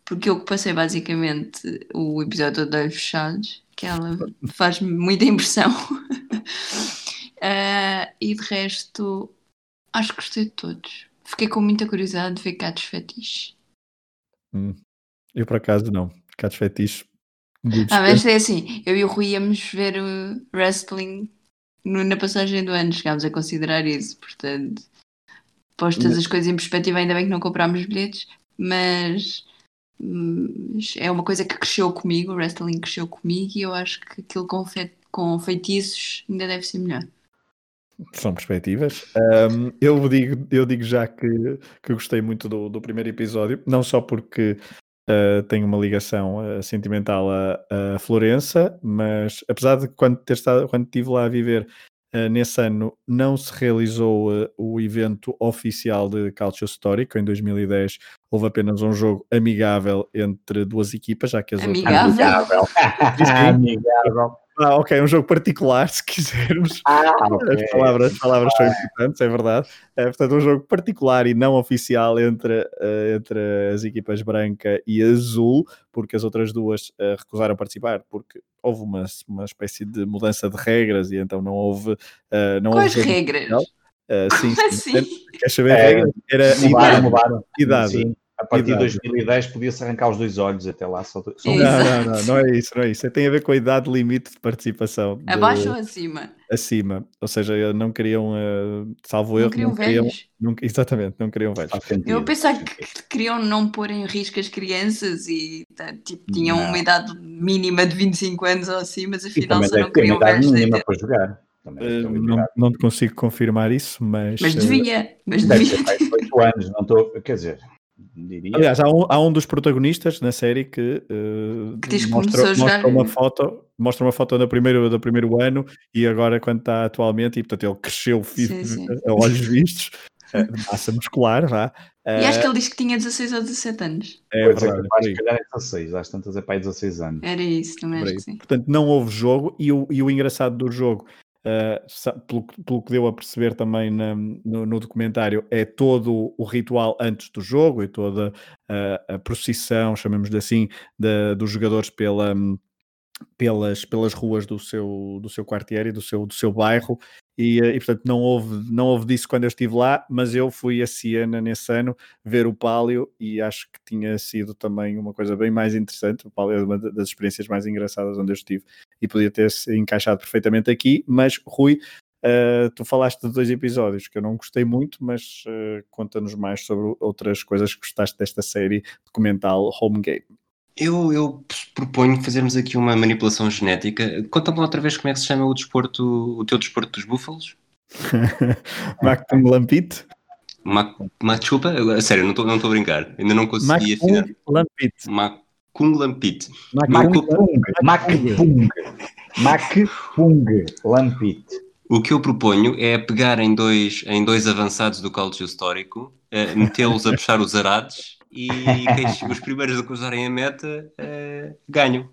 porque 0.05 0.29
eu 0.29 0.39
passei 0.39 0.71
basicamente 0.71 1.85
o 1.93 2.23
episódio 2.23 2.65
de 2.65 2.77
olhos 2.77 2.93
fechados, 2.93 3.61
que 3.75 3.85
ela 3.85 4.17
faz 4.47 4.79
muita 4.79 5.25
impressão. 5.25 5.69
uh, 5.69 5.75
e 8.21 8.33
de 8.33 8.41
resto, 8.43 9.29
acho 9.91 10.11
que 10.11 10.15
gostei 10.15 10.45
de 10.45 10.51
todos. 10.51 11.05
Fiquei 11.25 11.49
com 11.49 11.59
muita 11.59 11.85
curiosidade 11.85 12.35
de 12.35 12.43
ver 12.43 12.53
gatos 12.53 12.83
fetiche. 12.83 13.55
Hum, 14.53 14.73
eu 15.35 15.45
por 15.45 15.57
acaso 15.57 15.91
não. 15.91 16.09
Gatos 16.37 16.57
fetiche. 16.57 17.08
Ah, 17.91 18.01
mas 18.01 18.25
é 18.25 18.35
assim, 18.35 18.81
eu 18.85 18.95
e 18.95 19.03
o 19.03 19.07
Rui 19.07 19.27
íamos 19.27 19.71
ver 19.73 19.95
o 20.01 20.41
wrestling 20.53 21.29
no, 21.83 22.03
na 22.03 22.15
passagem 22.15 22.63
do 22.63 22.71
ano, 22.71 22.93
chegámos 22.93 23.25
a 23.25 23.29
considerar 23.29 23.85
isso, 23.85 24.17
portanto, 24.17 24.81
postas 25.75 26.17
as 26.17 26.27
coisas 26.27 26.47
em 26.47 26.55
perspectiva, 26.55 26.99
ainda 26.99 27.13
bem 27.13 27.25
que 27.25 27.31
não 27.31 27.39
comprámos 27.39 27.85
bilhetes, 27.85 28.27
mas, 28.57 29.45
mas 29.99 30.95
é 30.97 31.11
uma 31.11 31.23
coisa 31.23 31.43
que 31.43 31.57
cresceu 31.57 31.91
comigo, 31.91 32.31
o 32.31 32.35
wrestling 32.35 32.79
cresceu 32.79 33.07
comigo 33.07 33.51
e 33.55 33.61
eu 33.61 33.73
acho 33.73 33.99
que 34.01 34.21
aquilo 34.21 34.47
com, 34.47 34.65
fe 34.65 34.91
com 35.11 35.37
feitiços 35.39 36.23
ainda 36.29 36.47
deve 36.47 36.63
ser 36.63 36.79
melhor. 36.79 37.03
são 38.13 38.33
perspectivas. 38.33 39.05
Um, 39.51 39.71
eu, 39.81 40.07
digo, 40.07 40.47
eu 40.49 40.65
digo 40.65 40.83
já 40.83 41.07
que, 41.07 41.57
que 41.83 41.93
gostei 41.93 42.21
muito 42.21 42.47
do, 42.47 42.69
do 42.69 42.79
primeiro 42.79 43.09
episódio, 43.09 43.61
não 43.65 43.83
só 43.83 43.99
porque 43.99 44.57
uh, 45.09 45.43
tenho 45.43 45.65
uma 45.65 45.77
ligação 45.77 46.37
uh, 46.37 46.63
sentimental 46.63 47.29
a, 47.29 47.59
a, 47.95 47.99
Florença, 47.99 48.77
mas 48.81 49.43
apesar 49.49 49.75
de 49.77 49.87
quando, 49.89 50.17
ter 50.17 50.33
estado, 50.33 50.67
quando 50.67 50.85
estive 50.85 51.09
lá 51.09 51.25
a 51.25 51.29
viver 51.29 51.67
uh, 52.15 52.29
nesse 52.29 52.61
ano, 52.61 52.97
não 53.07 53.35
se 53.35 53.51
realizou 53.53 54.49
o 54.57 54.79
evento 54.79 55.35
oficial 55.39 56.07
de 56.07 56.31
Calcio 56.31 56.65
Histórico. 56.65 57.17
Em 57.17 57.23
2010 57.23 57.97
houve 58.31 58.47
apenas 58.47 58.81
um 58.81 58.93
jogo 58.93 59.25
amigável 59.31 60.07
entre 60.13 60.65
duas 60.65 60.93
equipas, 60.93 61.31
já 61.31 61.41
que 61.41 61.55
as 61.55 61.63
amigável. 61.63 62.61
outras. 62.61 62.69
Amigável. 62.99 63.35
amigável. 63.47 64.37
Ah, 64.61 64.75
ok, 64.75 65.01
um 65.01 65.07
jogo 65.07 65.25
particular, 65.25 65.87
se 65.87 66.03
quisermos. 66.03 66.81
Ah, 66.85 67.13
okay. 67.31 67.63
As 67.63 67.71
palavras, 67.71 68.11
as 68.11 68.19
palavras 68.19 68.53
ah. 68.53 68.57
são 68.57 68.67
importantes, 68.67 69.21
é 69.21 69.27
verdade. 69.29 69.69
É, 69.95 70.03
portanto, 70.03 70.35
um 70.35 70.39
jogo 70.41 70.65
particular 70.65 71.25
e 71.27 71.33
não 71.33 71.53
oficial 71.53 72.19
entre, 72.19 72.59
uh, 72.59 73.15
entre 73.15 73.39
as 73.73 73.85
equipas 73.85 74.21
branca 74.21 74.81
e 74.85 75.01
azul, 75.01 75.65
porque 75.93 76.17
as 76.17 76.25
outras 76.25 76.51
duas 76.51 76.89
uh, 76.99 77.15
recusaram 77.17 77.55
participar, 77.55 78.03
porque 78.09 78.41
houve 78.61 78.83
uma, 78.83 79.05
uma 79.29 79.45
espécie 79.45 79.85
de 79.85 80.05
mudança 80.05 80.49
de 80.49 80.57
regras 80.57 81.09
e 81.11 81.17
então 81.17 81.41
não 81.41 81.53
houve. 81.53 81.93
Uh, 81.93 82.59
não 82.61 82.71
Quais 82.71 82.97
houve 82.97 83.09
regras? 83.09 83.49
Uh, 83.51 84.35
sim, 84.41 84.55
sim. 84.71 84.97
Assim? 84.97 85.25
Quer 85.39 85.49
saber? 85.49 85.71
É, 85.71 86.03
Era 86.29 86.55
mudaram, 86.57 87.01
mudaram. 87.03 87.45
idade. 87.57 87.91
Sim. 87.93 88.15
A 88.39 88.45
partir 88.45 88.71
de 88.71 88.77
2010 88.77 89.47
podia-se 89.47 89.83
arrancar 89.83 90.09
os 90.09 90.17
dois 90.17 90.37
olhos 90.37 90.65
até 90.65 90.87
lá. 90.87 91.03
Só, 91.03 91.21
só... 91.21 91.33
Não, 91.45 91.55
não, 91.55 92.05
não, 92.05 92.23
não 92.23 92.37
é 92.37 92.57
isso, 92.57 92.71
não 92.73 92.83
é 92.83 92.89
isso. 92.89 93.11
Tem 93.11 93.27
a 93.27 93.29
ver 93.29 93.43
com 93.43 93.51
a 93.51 93.55
idade 93.55 93.91
limite 93.91 94.31
de 94.31 94.39
participação. 94.39 95.17
De... 95.17 95.25
Abaixo 95.27 95.67
ou 95.67 95.75
acima? 95.75 96.31
Acima. 96.49 97.05
Ou 97.19 97.27
seja, 97.27 97.73
não 97.73 97.91
queriam, 97.91 98.31
uh, 98.31 98.95
salvo 99.05 99.33
não 99.33 99.39
erro, 99.41 99.49
queriam 99.51 99.69
não 99.69 99.75
queriam. 99.75 100.07
Não, 100.39 100.55
exatamente, 100.61 101.15
não 101.19 101.29
queriam 101.29 101.53
velhos. 101.53 101.71
Eu 102.05 102.23
pensava 102.23 102.63
que 102.63 103.03
queriam 103.09 103.43
não 103.43 103.69
pôr 103.69 103.91
em 103.91 104.05
risco 104.05 104.39
as 104.39 104.47
crianças 104.47 105.27
e 105.27 105.65
tá, 105.75 105.93
tipo, 105.93 106.31
tinham 106.31 106.57
não. 106.57 106.67
uma 106.67 106.77
idade 106.77 107.13
mínima 107.19 107.85
de 107.85 107.93
25 107.93 108.45
anos 108.45 108.69
ou 108.69 108.77
assim, 108.77 109.05
mas 109.05 109.25
afinal 109.25 109.61
só 109.65 109.77
não 109.77 109.91
queriam 109.91 110.17
velhos. 110.17 110.49
mínima 110.49 110.81
para 110.83 110.97
jogar. 110.97 111.41
Uh, 111.65 112.09
não, 112.09 112.45
não 112.55 112.73
consigo 112.73 113.13
confirmar 113.15 113.69
isso, 113.69 114.01
mas. 114.01 114.39
Mas 114.39 114.55
devia. 114.55 115.17
Mas 115.25 115.43
deve 115.43 115.65
devia. 115.65 115.83
ter 115.83 116.09
8 116.09 116.39
anos, 116.39 116.71
não 116.71 116.81
estou. 116.81 117.11
Quer 117.21 117.33
dizer, 117.35 117.59
diria. 118.27 118.51
Aliás, 118.55 118.79
há 118.79 118.89
um, 118.89 119.05
há 119.09 119.19
um 119.19 119.31
dos 119.31 119.45
protagonistas 119.45 120.21
na 120.21 120.31
série 120.31 120.65
que, 120.65 121.03
uh, 121.09 121.77
que 121.79 121.89
diz 121.89 122.09
mostra, 122.09 122.55
mostra 122.55 122.87
uma 122.87 123.05
foto, 123.05 123.63
mostra 123.77 124.05
uma 124.05 124.11
foto 124.11 124.37
do 124.37 124.47
primeiro, 124.47 124.89
do 124.89 124.99
primeiro 124.99 125.41
ano 125.41 125.65
e 125.93 126.05
agora 126.05 126.39
quando 126.39 126.59
está 126.59 126.85
atualmente, 126.85 127.39
e 127.39 127.43
portanto 127.43 127.63
ele 127.63 127.75
cresceu 127.81 128.23
sim, 128.23 128.63
sim. 128.63 128.87
a 129.05 129.13
olhos 129.13 129.39
vistos, 129.39 129.91
massa 130.71 130.91
muscular, 130.91 131.47
vá. 131.47 131.71
E 132.05 132.25
acho 132.25 132.39
que 132.39 132.47
ele 132.47 132.55
disse 132.55 132.71
que 132.71 132.77
tinha 132.77 132.97
16 132.97 133.33
ou 133.33 133.41
17 133.41 133.83
anos. 133.83 134.23
É, 134.33 134.45
pois 134.45 134.61
verdade, 134.61 134.87
é, 134.87 134.99
acho 134.99 135.09
que 135.09 135.15
calhar 135.15 135.35
é 135.35 135.43
16, 135.53 135.93
às 135.93 136.09
tantas 136.09 136.35
é 136.35 136.41
para 136.41 136.55
aí 136.55 136.59
16 136.59 137.01
anos. 137.01 137.21
Era 137.23 137.41
isso, 137.41 137.75
não 137.83 137.93
é? 137.95 138.13
Portanto, 138.37 138.65
não 138.67 138.87
houve 138.87 139.11
jogo 139.11 139.55
e 139.59 139.71
o, 139.71 139.87
e 139.91 140.01
o 140.01 140.09
engraçado 140.09 140.57
do 140.57 140.71
jogo 140.71 141.05
Uh, 141.45 142.19
pelo, 142.27 142.43
pelo, 142.65 142.81
que 142.81 142.91
deu 142.91 143.07
a 143.07 143.13
perceber 143.13 143.53
também 143.53 143.89
na, 143.89 144.13
no, 144.13 144.65
no, 144.65 144.79
documentário, 144.79 145.45
é 145.49 145.63
todo 145.63 146.33
o 146.37 146.43
ritual 146.43 146.97
antes 146.99 147.29
do 147.29 147.39
jogo 147.39 147.81
e 147.81 147.87
toda 147.87 148.33
a, 148.67 149.15
a 149.15 149.19
procissão, 149.19 149.95
chamemos-lhe 149.95 150.37
assim, 150.37 150.67
dos 151.37 151.49
jogadores 151.49 151.89
pela, 151.89 152.35
pelas, 153.37 153.85
pelas 153.85 154.13
ruas 154.13 154.45
do 154.45 154.59
seu, 154.59 155.19
do 155.21 155.29
seu 155.29 155.45
quartier 155.45 155.87
e 155.87 155.91
do 155.91 156.01
seu, 156.01 156.25
do 156.25 156.33
seu 156.33 156.51
bairro 156.51 156.99
e, 157.39 157.61
eh, 157.61 157.75
e, 157.75 157.79
portanto 157.79 158.01
não 158.05 158.19
houve, 158.19 158.69
não 158.69 158.87
houve 158.87 159.05
disso 159.05 159.25
quando 159.25 159.45
eu 159.45 159.47
estive 159.47 159.73
lá, 159.73 160.05
mas 160.09 160.35
eu 160.35 160.51
fui 160.51 160.81
a 160.81 160.87
Siena 160.87 161.39
nesse 161.39 161.71
ano 161.71 161.95
ver 162.23 162.45
o 162.45 162.53
Palio 162.53 163.09
e 163.17 163.39
acho 163.39 163.71
que 163.71 163.79
tinha 163.85 164.17
sido 164.17 164.53
também 164.53 164.97
uma 164.97 165.13
coisa 165.13 165.37
bem 165.37 165.49
mais 165.49 165.73
interessante. 165.73 166.27
O 166.27 166.29
Palio 166.29 166.57
é 166.59 166.63
uma 166.63 166.77
das 166.77 167.07
experiências 167.07 167.47
mais 167.47 167.65
engraçadas 167.65 168.17
onde 168.17 168.31
eu 168.31 168.33
estive 168.33 168.65
e 169.01 169.07
podia 169.07 169.31
ter 169.31 169.49
se 169.51 169.73
encaixado 169.73 170.19
perfeitamente 170.19 170.69
aqui, 170.69 171.01
mas 171.07 171.39
Rui, 171.47 171.79
uh, 172.25 172.69
tu 172.75 172.83
falaste 172.83 173.21
de 173.25 173.33
dois 173.33 173.49
episódios 173.49 174.09
que 174.09 174.17
eu 174.17 174.21
não 174.21 174.35
gostei 174.35 174.65
muito, 174.65 174.97
mas 175.01 175.43
uh, 175.47 175.81
conta-nos 175.89 176.35
mais 176.35 176.65
sobre 176.65 176.93
outras 176.99 177.41
coisas 177.41 177.73
que 177.73 177.79
gostaste 177.79 178.17
desta 178.17 178.41
série 178.41 178.83
documental 179.05 179.71
Home 179.81 180.01
Game. 180.01 180.38
Eu, 180.79 181.11
eu 181.11 181.43
proponho 181.75 182.23
fazermos 182.23 182.55
aqui 182.55 182.77
uma 182.77 182.95
manipulação 182.95 183.51
genética. 183.51 184.25
Conta-me 184.31 184.61
outra 184.61 184.79
vez 184.79 184.95
como 184.95 185.09
é 185.09 185.13
que 185.13 185.19
se 185.19 185.25
chama 185.25 185.45
o 185.45 185.53
desporto, 185.53 186.39
o 186.39 186.45
teu 186.45 186.57
desporto 186.57 186.91
dos 186.91 187.03
búfalos? 187.03 187.57
Mactum 189.03 189.43
Lampit? 189.43 190.05
Machupa? 191.21 191.73
A 191.97 192.01
sério, 192.01 192.23
não 192.23 192.29
estou 192.31 192.45
não 192.45 192.55
a 192.55 192.69
brincar. 192.69 193.13
Ainda 193.17 193.33
não 193.33 193.45
consegui 193.45 193.95
afinar. 193.95 194.25
Lampit. 194.47 194.93
Macum 195.09 195.97
Lampit. 195.97 196.49
Macpung. 196.87 197.27
Macpung. 197.83 198.69
Macpung 199.37 200.65
Lampit. 200.85 201.45
O 201.89 202.01
que 202.01 202.13
eu 202.13 202.21
proponho 202.21 202.75
é 202.79 202.97
pegar 202.97 203.39
em 203.39 203.53
dois, 203.53 204.03
em 204.07 204.23
dois 204.23 204.47
avançados 204.47 205.01
do 205.01 205.11
cálcio 205.11 205.43
histórico, 205.43 206.13
uh, 206.31 206.57
metê-los 206.57 207.05
a 207.05 207.11
puxar 207.11 207.41
os 207.41 207.55
arados 207.55 208.18
e 208.31 208.47
quem, 208.47 209.29
os 209.29 209.39
primeiros 209.39 209.79
a 209.79 209.83
cruzarem 209.83 210.25
a 210.25 210.29
meta 210.29 210.91
uh, 210.99 211.57
ganham. 211.67 212.09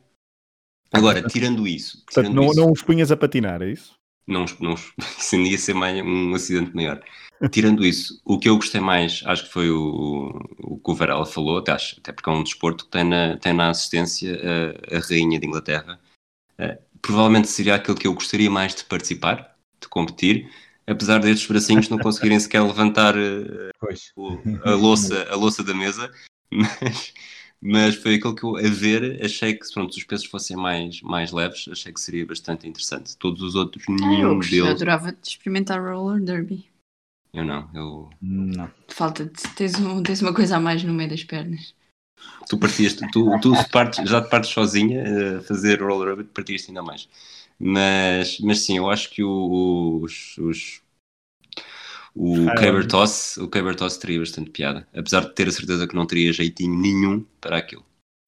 Agora, 0.92 1.22
tirando 1.22 1.66
isso. 1.66 2.04
Portanto, 2.04 2.32
não, 2.32 2.46
isso, 2.46 2.56
não 2.56 2.72
os 2.72 2.82
punhas 2.82 3.12
a 3.12 3.16
patinar, 3.16 3.60
é 3.62 3.70
isso? 3.70 3.94
Não, 4.26 4.44
não, 4.60 4.74
isso 5.18 5.36
ia 5.36 5.58
ser 5.58 5.74
mais, 5.74 6.00
um 6.02 6.34
acidente 6.34 6.74
maior. 6.74 7.02
Tirando 7.50 7.84
isso, 7.84 8.20
o 8.24 8.38
que 8.38 8.48
eu 8.48 8.56
gostei 8.56 8.80
mais, 8.80 9.22
acho 9.26 9.44
que 9.44 9.52
foi 9.52 9.70
o, 9.70 10.30
o 10.58 10.78
que 10.78 10.90
o 10.90 10.94
Varela 10.94 11.26
falou, 11.26 11.58
até, 11.58 11.72
acho, 11.72 12.00
até 12.00 12.12
porque 12.12 12.30
é 12.30 12.32
um 12.32 12.42
desporto 12.42 12.86
que 12.86 12.90
tem 12.90 13.04
na, 13.04 13.36
tem 13.36 13.52
na 13.52 13.68
assistência 13.68 14.40
a, 14.90 14.96
a 14.96 15.00
Rainha 15.00 15.38
de 15.38 15.46
Inglaterra. 15.46 16.00
Uh, 16.58 16.78
provavelmente 17.02 17.48
seria 17.48 17.74
aquele 17.74 17.98
que 17.98 18.06
eu 18.06 18.14
gostaria 18.14 18.50
mais 18.50 18.74
de 18.74 18.84
participar, 18.84 19.54
de 19.80 19.88
competir, 19.88 20.50
apesar 20.86 21.18
destes 21.18 21.48
bracinhos 21.48 21.88
não 21.88 21.98
conseguirem 21.98 22.38
sequer 22.38 22.62
levantar 22.62 23.16
uh, 23.16 23.70
o, 24.14 24.38
a, 24.64 24.70
louça, 24.74 25.26
a 25.30 25.34
louça 25.34 25.64
da 25.64 25.74
mesa, 25.74 26.10
mas, 26.50 27.12
mas 27.60 27.94
foi 27.96 28.14
aquilo 28.14 28.34
que 28.34 28.44
eu, 28.44 28.56
a 28.56 28.70
ver, 28.70 29.24
achei 29.24 29.54
que 29.54 29.66
pronto, 29.72 29.92
se 29.92 29.98
os 29.98 30.04
pesos 30.04 30.26
fossem 30.26 30.56
mais, 30.56 31.00
mais 31.02 31.32
leves, 31.32 31.68
achei 31.70 31.92
que 31.92 32.00
seria 32.00 32.24
bastante 32.24 32.68
interessante. 32.68 33.16
Todos 33.16 33.42
os 33.42 33.54
outros, 33.54 33.84
nenhum 33.88 34.16
ah, 34.16 34.34
eu 34.34 34.38
deles. 34.38 34.52
Eu 34.52 34.66
adorava 34.68 35.16
experimentar 35.22 35.82
roller 35.82 36.22
derby. 36.22 36.66
Eu 37.32 37.44
não, 37.44 37.68
eu. 37.74 38.10
Não. 38.22 38.70
Falta, 38.88 39.30
tens, 39.56 39.78
um, 39.78 40.02
tens 40.02 40.22
uma 40.22 40.32
coisa 40.32 40.56
a 40.56 40.60
mais 40.60 40.82
no 40.82 40.94
meio 40.94 41.10
das 41.10 41.24
pernas. 41.24 41.74
Tu 42.48 42.56
partias, 42.56 42.94
tu, 42.94 43.06
tu, 43.10 43.40
tu 43.40 43.52
partes, 43.70 44.08
já 44.08 44.22
te 44.22 44.30
partes 44.30 44.50
sozinha 44.50 45.38
a 45.38 45.42
fazer 45.42 45.82
roller 45.82 46.16
derby, 46.16 46.30
partias 46.32 46.66
ainda 46.68 46.82
mais. 46.82 47.08
Mas, 47.58 48.38
mas 48.40 48.60
sim, 48.60 48.76
eu 48.76 48.90
acho 48.90 49.10
que 49.10 49.22
o, 49.22 50.00
os, 50.02 50.36
os, 50.38 50.82
o 52.14 52.46
Caber 52.54 52.86
Toss, 52.86 53.38
o 53.38 53.48
Caber 53.48 53.74
Toss 53.74 53.96
teria 53.96 54.20
bastante 54.20 54.50
piada, 54.50 54.86
apesar 54.94 55.20
de 55.20 55.34
ter 55.34 55.48
a 55.48 55.52
certeza 55.52 55.88
que 55.88 55.94
não 55.94 56.06
teria 56.06 56.32
jeitinho 56.32 56.78
nenhum 56.78 57.24
para 57.40 57.56
aquilo. 57.56 57.84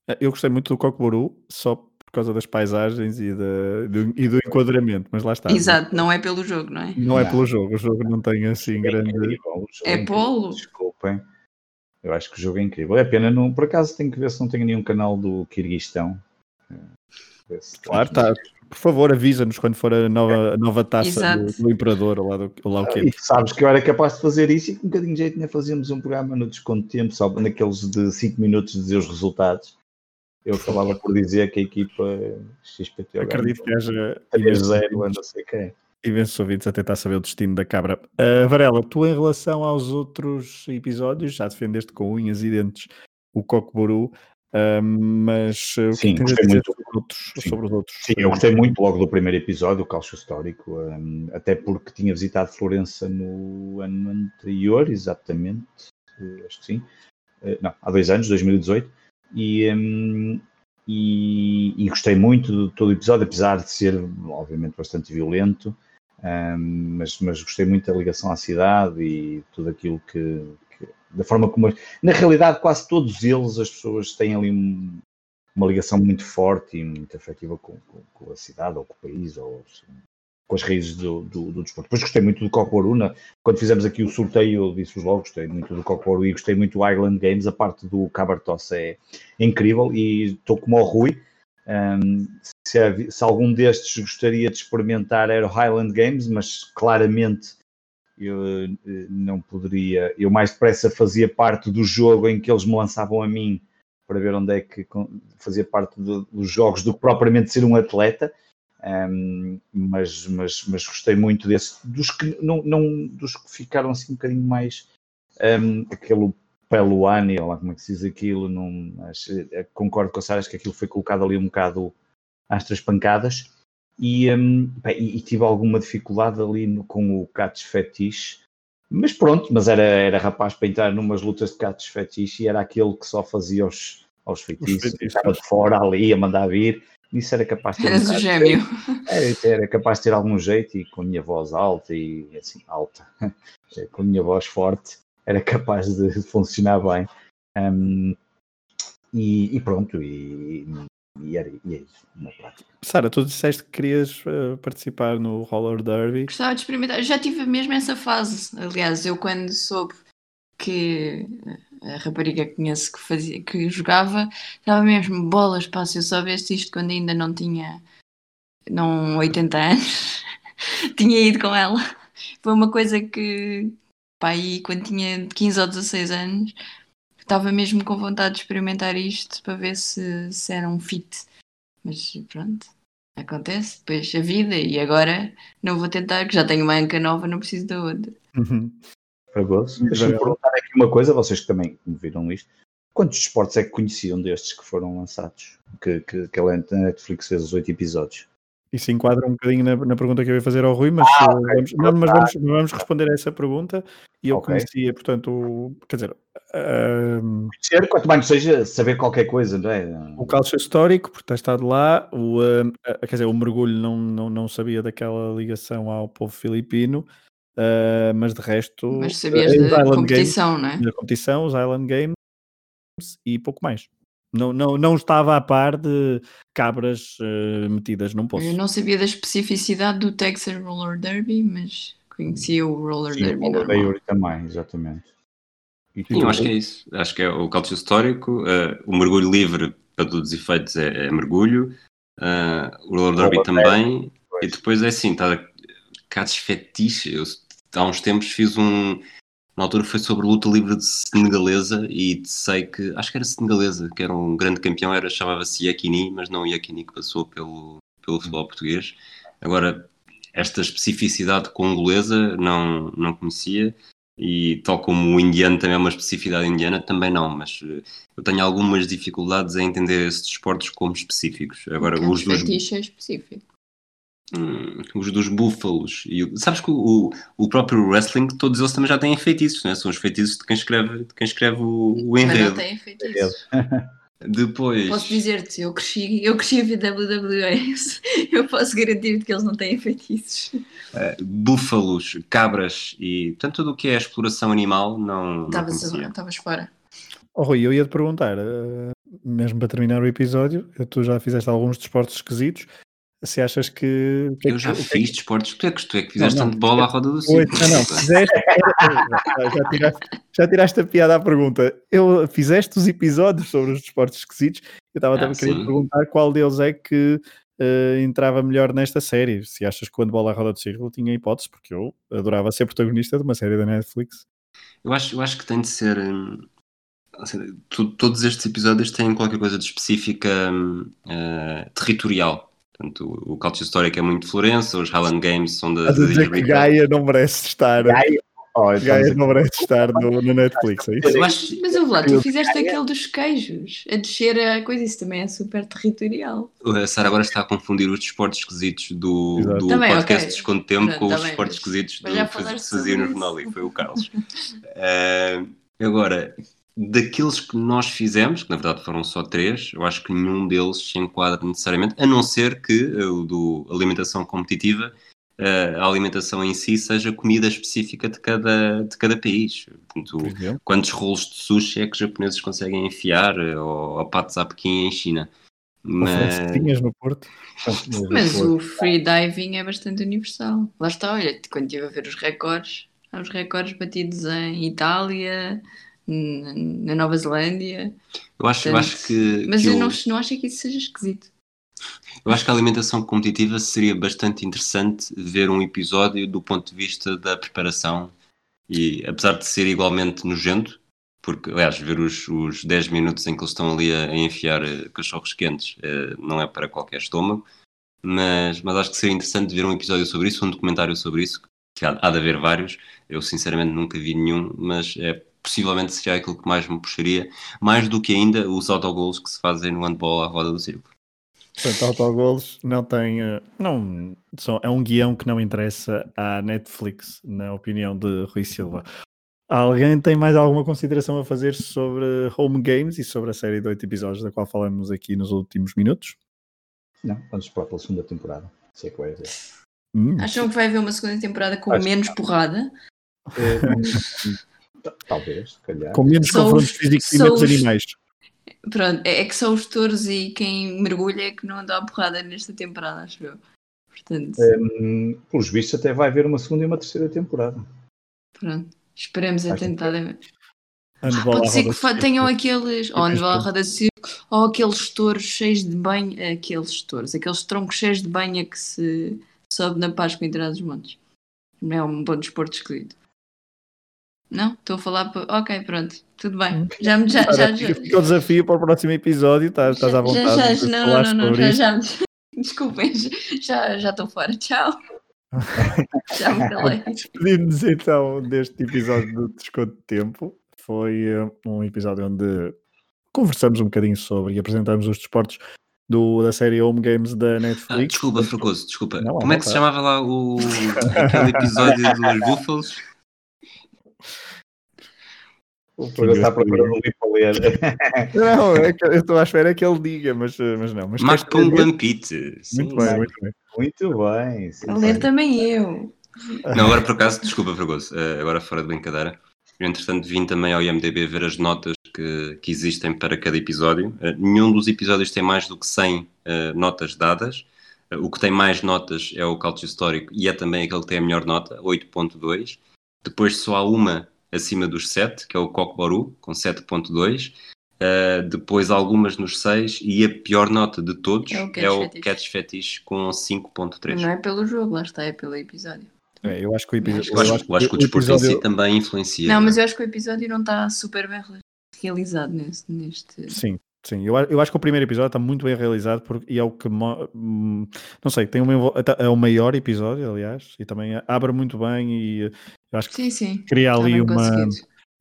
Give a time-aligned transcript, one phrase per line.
[0.09, 4.29] É, eu gostei muito do Cockburoo, só por causa das paisagens e, da, do, e
[4.29, 5.53] do enquadramento, mas lá está.
[5.53, 6.95] Exato, não é pelo jogo, não é?
[6.97, 9.39] Não, é pelo jogo, o jogo não tem assim é grande.
[9.85, 10.49] É, é polo?
[10.51, 11.21] Desculpem.
[12.03, 12.97] Eu acho que o jogo é incrível.
[12.97, 16.19] É pena, não, por acaso tenho que ver se não tem nenhum canal do Kirguistão.
[17.83, 18.35] Claro, está
[18.69, 22.53] por favor, avisa-nos quando for a nova, a nova taça do, do, Imperador, lá, do,
[22.65, 23.11] lá o que é.
[23.17, 25.49] sabes que eu era capaz de fazer isso e com um bocadinho de jeito nem
[25.49, 29.09] fazíamos um programa no desconto de tempo, só naqueles de 5 minutos de dizer os
[29.09, 29.77] resultados.
[30.45, 32.05] Eu acabava por dizer que a equipa
[32.63, 35.73] XPT acredito que haja 3-0, não sei quem.
[36.05, 38.01] Imensos ouvintes a tentar saber o destino da cabra.
[38.19, 42.87] Uh, Varela, tu em relação aos outros episódios, já defendeste com unhas e dentes
[43.35, 43.43] o
[44.53, 47.97] Cockburoo, mas o Sim, que gostei muito sobre, outros, sobre os outros?
[48.03, 52.13] Sim, eu gostei muito logo do primeiro episódio, o Calcio Histórico, um, até porque tinha
[52.13, 55.67] visitado Florença no ano anterior, exatamente,
[56.21, 56.83] uh, acho que sim,
[57.43, 58.91] uh, não, há dois anos, 2018,
[59.35, 60.41] e, um,
[60.87, 63.95] e, e, gostei muito de todo o episódio, apesar de ser,
[64.27, 65.77] obviamente, bastante violento.
[66.21, 70.45] Um, mas, mas gostei muito da ligação à cidade e tudo aquilo que,
[71.11, 74.99] da forma como na realidade quase todos eles as pessoas têm ali um,
[75.57, 79.09] uma ligação muito forte e muito afetiva com, com, com, a cidade ou com o
[79.09, 79.65] país ou
[80.47, 81.89] com as raízes do, do, do desporto.
[81.89, 85.83] Depois gostei muito do Cocoruna, quando fizemos aqui o sorteio, disse-vos logo, gostei muito do
[85.83, 88.97] Cocoru e gostei muito do Island Games, a parte do Cabartos é
[89.39, 91.21] incrível e estou como o Rui,
[91.69, 92.27] um,
[92.67, 97.59] se, se, algum destes gostaria de experimentar era o Highland Games, mas claramente
[98.21, 102.75] eu eh, não poderia, eu mais depressa fazia parte do jogo em que eles me
[102.75, 103.61] lançavam a mim
[104.07, 104.87] para ver onde é que
[105.37, 108.33] fazia parte do, dos jogos do que propriamente ser um atleta,
[109.11, 114.13] um, mas, mas, mas gostei muito desse, dos que, não, não, dos que ficaram assim
[114.13, 114.89] um bocadinho mais
[115.61, 116.33] um, aquele
[116.69, 120.23] Peluani, ou lá como é que se diz aquilo, não, acho, eh, concordo com a
[120.23, 121.93] Sara, que aquilo foi colocado ali um bocado
[122.49, 123.58] às três pancadas
[123.99, 128.41] e, um, bem, e, e, tive alguma dificuldade ali no, com o Cats Fetiche,
[128.91, 132.61] mas pronto, mas era, era rapaz para entrar numas lutas de Cats Fetiche e era
[132.61, 136.83] aquele que só fazia os, aos feitiços, estava de fora ali a mandar vir
[137.13, 137.89] isso era capaz de ter.
[137.89, 138.61] Eras um o gêmeo.
[139.09, 142.61] Era, era, capaz de ter algum jeito e com a minha voz alta e assim,
[142.67, 143.07] alta,
[143.93, 147.09] com a minha voz forte, era capaz de funcionar bem.
[147.57, 148.15] Um,
[149.13, 150.67] e, e, pronto, e,
[151.23, 152.69] e, era, e é isso, na prática.
[152.83, 156.25] Sara, tu disseste que querias uh, participar no Roller Derby.
[156.25, 158.51] Gostava de experimentar, já tive mesmo essa fase.
[158.59, 159.95] Aliás, eu quando soube
[160.59, 161.27] que
[161.83, 166.55] a rapariga que conheço que, fazia, que jogava, estava mesmo bolas, pá, se eu soubesse
[166.55, 167.83] isto quando ainda não tinha
[168.71, 170.23] não 80 anos,
[170.97, 171.79] tinha ido com ela.
[172.43, 173.73] Foi uma coisa que,
[174.19, 176.55] pá, aí quando tinha 15 ou 16 anos,
[177.29, 181.27] estava mesmo com vontade de experimentar isto para ver se, se era um fit.
[181.85, 182.67] Mas pronto,
[183.17, 187.29] acontece, depois a vida, e agora não vou tentar, que já tenho uma anca nova,
[187.29, 188.13] não preciso da outra.
[188.35, 188.73] Uhum.
[189.35, 192.49] Deixa-me perguntar aqui uma coisa, vocês que também viram isto.
[192.95, 195.59] Quantos esportes é que conheciam destes que foram lançados?
[195.81, 198.27] Que, que, que a Netflix fez os oito episódios?
[198.73, 201.33] Isso enquadra um bocadinho na, na, pergunta que eu ia fazer ao Rui, mas, ah,
[201.33, 201.55] okay.
[201.55, 203.83] vamos, não, mas vamos, vamos, responder a essa pergunta.
[204.23, 204.55] E eu okay.
[204.55, 206.17] conhecia, portanto, quer dizer.
[206.55, 207.49] Um,
[207.89, 210.15] quanto mais seja saber qualquer coisa, não é?
[210.17, 214.31] O calcio histórico, por ter estado lá, o, um, quer dizer, o mergulho não, não,
[214.31, 217.07] não sabia daquela ligação ao povo filipino.
[217.57, 218.93] Uh, mas de resto.
[218.93, 220.77] Mas sabias uh, da competição, Games, não é?
[220.79, 222.15] Da competição, os Island Games
[223.27, 223.89] e pouco mais.
[224.39, 226.23] Não, não, não estava a par de
[226.55, 228.47] cabras uh, metidas num poço.
[228.47, 233.47] Eu não sabia da especificidade do Texas Roller Derby, mas conhecia o Roller Sim, Derby.
[233.47, 235.09] O Roller Derby também, exatamente.
[235.95, 236.89] Sim, eu acho que é isso.
[236.93, 241.07] Acho que é o cálcio histórico, uh, o mergulho livre, para todos os efeitos, é,
[241.07, 241.75] é mergulho,
[242.21, 245.45] uh, o Roller Derby também, e depois é assim, está
[246.09, 247.15] casos fetiche.
[247.15, 247.25] Eu
[247.75, 249.01] há uns tempos fiz um.
[249.59, 252.93] Na altura foi sobre luta livre de senegalesa e sei que.
[252.95, 256.85] Acho que era senegalesa, que era um grande campeão, era chamava-se Yakini, mas não Yakini
[256.85, 258.95] que passou pelo, pelo futebol português.
[259.41, 259.91] Agora,
[260.33, 263.75] esta especificidade congolesa não, não conhecia
[264.17, 267.83] e tal como o indiano também é uma especificidade indiana, também não, mas eh,
[268.17, 271.65] eu tenho algumas dificuldades em entender esses desportos como específicos.
[271.73, 272.45] Agora, os dos...
[272.49, 273.58] é específico.
[274.37, 276.05] Hum, os dos búfalos.
[276.07, 279.75] E, sabes que o, o próprio wrestling, todos eles também já têm feitiços, né?
[279.75, 282.41] são os feitiços de quem escreve, de quem escreve o, o enredo.
[282.41, 283.49] Mas não têm feitiços.
[284.21, 284.89] Depois.
[284.89, 287.75] Posso dizer-te, eu cresci, eu cresci a ver WWE,
[288.33, 290.55] eu posso garantir-te que eles não têm feitiços.
[290.55, 295.49] Uh, búfalos, cabras e portanto tudo o que é exploração animal não.
[295.49, 296.69] Estavas fora.
[297.33, 298.91] Oh, Rui, eu ia te perguntar, uh,
[299.25, 302.67] mesmo para terminar o episódio, tu já fizeste alguns desportos esquisitos,
[303.25, 304.31] se achas que.
[304.41, 306.57] que é eu já que, fiz desportos, tu é que, tu é que fizeste tanto
[306.57, 307.59] bola à roda do ciclo.
[307.59, 308.35] Não, não, fizeste.
[309.57, 310.01] já, tiraste,
[310.33, 311.75] já tiraste a piada à pergunta.
[311.91, 314.63] Eu fizeste os episódios sobre os desportos esquisitos.
[314.95, 317.21] Eu estava ah, também querendo perguntar qual deles é que
[317.61, 319.45] uh, entrava melhor nesta série.
[319.45, 322.67] Se achas que quando bola à roda do círculo tinha hipótese, porque eu adorava ser
[322.67, 324.27] protagonista de uma série da Netflix.
[324.85, 325.99] Eu acho, eu acho que tem de ser.
[325.99, 326.39] Hum,
[327.19, 327.53] assim,
[327.97, 332.48] todos estes episódios têm qualquer coisa de específica uh, territorial
[332.79, 335.89] Portanto, o, Culture Histórico é muito Florença, os Highland Games são da.
[335.89, 337.83] A dizer que Gaia não merece estar.
[337.83, 338.23] Gaia,
[338.55, 341.25] oh, Gaia não merece estar no, no Netflix, é isso?
[341.25, 341.61] Acho...
[341.61, 345.27] Mas eu lá, tu fizeste aquele dos queijos, a descer a coisa, isso também é
[345.27, 346.53] super territorial.
[346.65, 350.37] A Sara agora está a confundir os desportos esquisitos do, do também, podcast okay.
[350.37, 353.71] Desconto Tempo com os desportos esquisitos do que se fazia no jornal e foi o
[353.71, 354.07] Carlos.
[354.07, 355.49] uh,
[355.85, 356.33] agora,
[356.81, 360.77] daqueles que nós fizemos, que na verdade foram só três, eu acho que nenhum deles
[360.77, 364.95] se enquadra necessariamente, a não ser que eh, o do alimentação competitiva
[365.41, 369.67] uh, a alimentação em si seja comida específica de cada, de cada país.
[369.89, 370.19] Portanto,
[370.63, 374.87] quantos rolos de sushi é que os japoneses conseguem enfiar ou a patos a Pequim
[374.87, 375.29] em China?
[375.83, 376.53] Mas...
[376.53, 377.27] Tinhas no Porto.
[378.11, 380.69] Mas o free diving é bastante universal.
[380.79, 385.61] Lá está, olha, quando estive a ver os recordes, há os recordes batidos em Itália,
[386.09, 387.95] na Nova Zelândia.
[388.39, 389.47] Eu acho, Portanto, eu acho que.
[389.49, 391.31] Mas que eu, Não, não acho que isso seja esquisito.
[392.25, 396.77] Eu acho que a alimentação competitiva seria bastante interessante ver um episódio do ponto de
[396.77, 398.11] vista da preparação
[398.69, 400.81] e apesar de ser igualmente nojento,
[401.23, 404.91] porque aliás, ver os, os 10 minutos em que eles estão ali a, enfiar uh,
[404.91, 407.47] cachorros quentes uh, não é para qualquer estômago,
[408.03, 411.43] mas, mas acho que seria interessante ver um episódio sobre isso, um documentário sobre isso,
[411.75, 412.77] que há, há de haver vários,
[413.09, 417.29] eu sinceramente nunca vi nenhum, mas é possivelmente seria aquilo que mais me puxaria,
[417.61, 420.95] mais do que ainda os autogols que se fazem no handball à roda do círculo.
[421.55, 423.21] Portanto, autogolos não tem.
[423.21, 428.45] Eh, não, só, é um guião que não interessa à Netflix, na opinião de Rui
[428.45, 428.85] Silva.
[429.49, 432.05] Alguém tem mais alguma consideração a fazer sobre
[432.37, 435.75] Home Games e sobre a série de oito episódios da qual falamos aqui nos últimos
[435.75, 436.17] minutos?
[437.03, 438.53] Não, vamos esperar pela segunda temporada.
[438.75, 439.29] Sei que vai haver.
[439.97, 440.17] Hum.
[440.21, 442.71] Acham que vai haver uma segunda temporada com Acho menos porrada?
[443.37, 444.48] É,
[445.07, 445.93] talvez, calhar.
[445.93, 447.83] Com menos confrontos físicos e menos animais.
[448.71, 452.23] Pronto, é, é que são os touros e quem mergulha é que não dá porrada
[452.23, 453.39] nesta temporada, acho eu.
[453.89, 454.37] Portanto...
[454.81, 457.65] Um, pelos vistos, até vai haver uma segunda e uma terceira temporada.
[458.39, 459.93] Pronto, esperemos a tentar.
[461.01, 465.77] Ah, pode ser que tenham aqueles, ou handball roda circo, ou aqueles touros cheios de
[465.77, 469.19] banha, aqueles touros, aqueles troncos cheios de banha que se
[469.53, 470.99] sobe na Páscoa em dos Montes.
[471.69, 472.95] É um bom desporto escolhido.
[474.31, 474.53] Não?
[474.53, 475.07] Estou a falar.
[475.07, 475.39] Para...
[475.39, 475.97] Ok, pronto.
[476.17, 476.63] Tudo bem.
[476.63, 476.69] Hum.
[476.81, 479.49] Já, já, já, já, Fica o desafio para o próximo episódio.
[479.49, 480.37] Estás, estás à vontade.
[480.37, 481.79] Já, já, não, não, não, já, já.
[482.37, 482.93] Desculpem,
[483.43, 484.37] já, já estou fora.
[484.37, 484.73] Tchau.
[486.19, 486.83] já me calei.
[486.87, 490.37] Despedimos então deste episódio do Desconto de Tempo.
[490.57, 492.55] Foi uh, um episódio onde
[493.13, 495.39] conversamos um bocadinho sobre e apresentamos os desportos
[495.89, 497.71] do, da série Home Games da Netflix.
[497.71, 499.01] Ah, desculpa, Fracoso, desculpa.
[499.01, 502.77] Não, Como é que se chamava lá o, aquele episódio dos Búfalos?
[505.79, 507.35] O Pedro está procurando um livro para ler.
[508.13, 510.89] Não, é eu estou à espera que ele diga, mas, mas não.
[510.89, 512.41] Mas Marco Lampite.
[512.55, 513.33] Muito bem, muito bem.
[513.57, 514.51] Muito bem.
[514.67, 515.95] a ler também eu.
[516.57, 519.21] Não, agora por acaso, desculpa, Fragoso, uh, agora fora de brincadeira.
[519.61, 523.97] Eu, entretanto, vim também ao IMDB ver as notas que, que existem para cada episódio.
[524.01, 527.47] Uh, nenhum dos episódios tem mais do que 100 uh, eh, notas dadas.
[527.93, 530.99] o que tem mais notas é o cálcio histórico e é também aquele que tem
[530.99, 532.59] a melhor nota, 8.2.
[533.05, 537.35] Depois só há uma acima dos 7, que é o Cockboru, com 7.2.
[537.81, 541.71] Uh, depois algumas nos 6 e a pior nota de todos é o Catch, é
[541.71, 542.01] o Fetish.
[542.01, 544.01] Catch Fetish com 5.3.
[544.01, 545.87] Não é pelo jogo, lá está, é pelo episódio.
[546.25, 547.13] É, eu acho que o episódio.
[547.13, 548.33] Eu acho, eu acho, eu acho que o desporto episódio...
[548.33, 549.29] em si também influencia.
[549.29, 551.23] Não, mas eu acho que o episódio não está super bem
[551.81, 552.73] realizado neste.
[552.73, 553.31] neste...
[553.31, 556.39] Sim, Sim, eu, eu acho que o primeiro episódio está muito bem realizado porque, e
[556.39, 557.67] é o que, hum,
[558.05, 558.69] não sei, tem um,
[558.99, 562.21] é o maior episódio, aliás, e também abre muito bem e
[562.71, 563.43] eu acho que sim, sim.
[563.47, 564.47] cria ali uma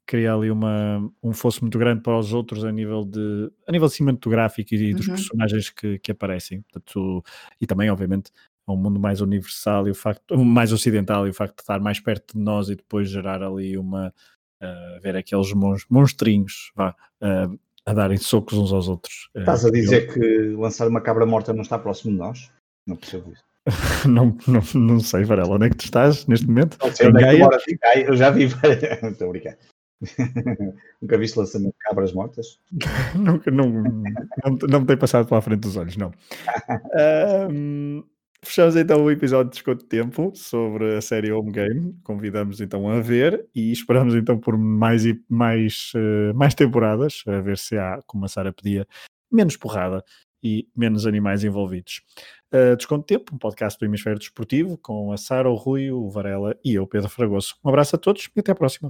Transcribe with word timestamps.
cria 0.08 0.34
ali 0.34 0.50
uma, 0.50 1.06
um 1.22 1.34
fosso 1.34 1.60
muito 1.66 1.78
grande 1.78 2.02
para 2.02 2.18
os 2.18 2.32
outros 2.32 2.64
a 2.64 2.72
nível 2.72 3.04
de 3.04 3.52
a 3.68 3.74
nível 3.74 3.90
cinematográfico 3.90 4.74
e 4.74 4.94
dos 4.94 5.06
uhum. 5.06 5.16
personagens 5.16 5.70
que, 5.70 6.00
que 6.00 6.12
aparecem 6.14 6.62
Portanto, 6.62 7.22
e 7.60 7.68
também 7.68 7.90
obviamente 7.90 8.32
é 8.66 8.72
um 8.72 8.78
mundo 8.78 9.02
mais 9.02 9.20
universal 9.20 9.86
e 9.86 9.92
o 9.92 9.96
facto 9.96 10.38
mais 10.38 10.72
ocidental 10.72 11.28
e 11.28 11.32
o 11.32 11.34
facto 11.34 11.58
de 11.58 11.62
estar 11.64 11.82
mais 11.82 12.00
perto 12.00 12.38
de 12.38 12.42
nós 12.42 12.70
e 12.70 12.76
depois 12.78 13.10
gerar 13.10 13.44
ali 13.44 13.78
uma 13.78 14.14
uh, 14.64 15.02
ver 15.02 15.18
aqueles 15.18 15.52
monstrinhos 15.90 16.72
vá, 16.74 16.96
uh, 17.22 17.60
a 17.88 17.94
darem 17.94 18.18
socos 18.18 18.58
uns 18.58 18.74
aos 18.74 18.90
outros. 18.90 19.30
Eh, 19.34 19.40
Estás 19.40 19.66
a 19.66 19.72
dizer 19.72 20.10
eu... 20.10 20.14
que 20.14 20.56
lançar 20.58 20.90
uma 20.90 21.00
cabra 21.00 21.26
morta 21.26 21.54
não 21.54 21.62
está 21.62 21.80
próximo 21.80 22.12
de 22.12 22.20
nós? 22.20 22.52
Não 22.86 22.98
percebo 22.98 23.32
isso. 23.32 23.44
não, 24.08 24.38
não, 24.46 24.62
não 24.76 25.00
sei, 25.00 25.24
Varela, 25.24 25.56
onde 25.56 25.68
é 25.68 25.70
que 25.70 25.78
tu 25.78 25.86
estás 25.86 26.26
neste 26.28 26.46
momento? 26.46 26.78
Não 26.82 26.94
sei 26.94 27.08
onde 27.08 27.24
é 27.24 27.32
que 27.32 27.78
Gaia. 27.78 28.06
Eu 28.06 28.16
já 28.18 28.30
vi. 28.30 28.44
Estou 29.04 29.30
a 29.30 29.32
brincar. 29.32 29.58
Nunca 31.02 31.18
viste 31.18 31.40
lançamento 31.40 31.72
de 31.72 31.80
cabras 31.80 32.12
mortas? 32.12 32.60
Nunca, 33.16 33.50
não, 33.50 33.70
não, 33.70 34.58
não 34.70 34.80
me 34.82 34.86
tem 34.86 34.98
passado 34.98 35.28
pela 35.28 35.42
frente 35.42 35.62
dos 35.62 35.78
olhos, 35.78 35.96
não. 35.96 36.12
um, 37.50 38.04
Fechamos 38.48 38.78
então 38.78 39.04
o 39.04 39.12
episódio 39.12 39.52
de 39.52 39.58
Desconto 39.58 39.84
de 39.84 39.90
Tempo 39.90 40.32
sobre 40.34 40.96
a 40.96 41.02
série 41.02 41.34
Home 41.34 41.52
Game. 41.52 41.94
Convidamos 42.02 42.62
então 42.62 42.88
a 42.88 43.02
ver 43.02 43.46
e 43.54 43.74
esperamos 43.74 44.16
então 44.16 44.40
por 44.40 44.58
mais, 44.58 45.04
mais, 45.28 45.92
uh, 45.94 46.34
mais 46.34 46.56
temporadas, 46.56 47.24
a 47.28 47.42
ver 47.42 47.58
se 47.58 47.78
há, 47.78 48.02
como 48.08 48.24
a 48.24 48.30
Sara 48.30 48.54
pedia, 48.54 48.88
menos 49.30 49.58
porrada 49.58 50.02
e 50.42 50.66
menos 50.74 51.06
animais 51.06 51.44
envolvidos. 51.44 52.02
Uh, 52.54 52.78
Desconto 52.78 53.02
de 53.02 53.18
Tempo, 53.18 53.36
um 53.36 53.38
podcast 53.38 53.78
do 53.78 53.86
Hemisfério 53.86 54.18
Desportivo 54.18 54.78
com 54.78 55.12
a 55.12 55.18
Sara, 55.18 55.50
o 55.50 55.56
Rui, 55.56 55.92
o 55.92 56.10
Varela 56.10 56.56
e 56.64 56.74
eu, 56.74 56.88
Pedro 56.88 57.10
Fragoso. 57.10 57.56
Um 57.66 57.68
abraço 57.68 57.98
a 57.98 58.00
todos 58.00 58.30
e 58.34 58.40
até 58.40 58.54
à 58.54 58.56
próxima. 58.56 58.88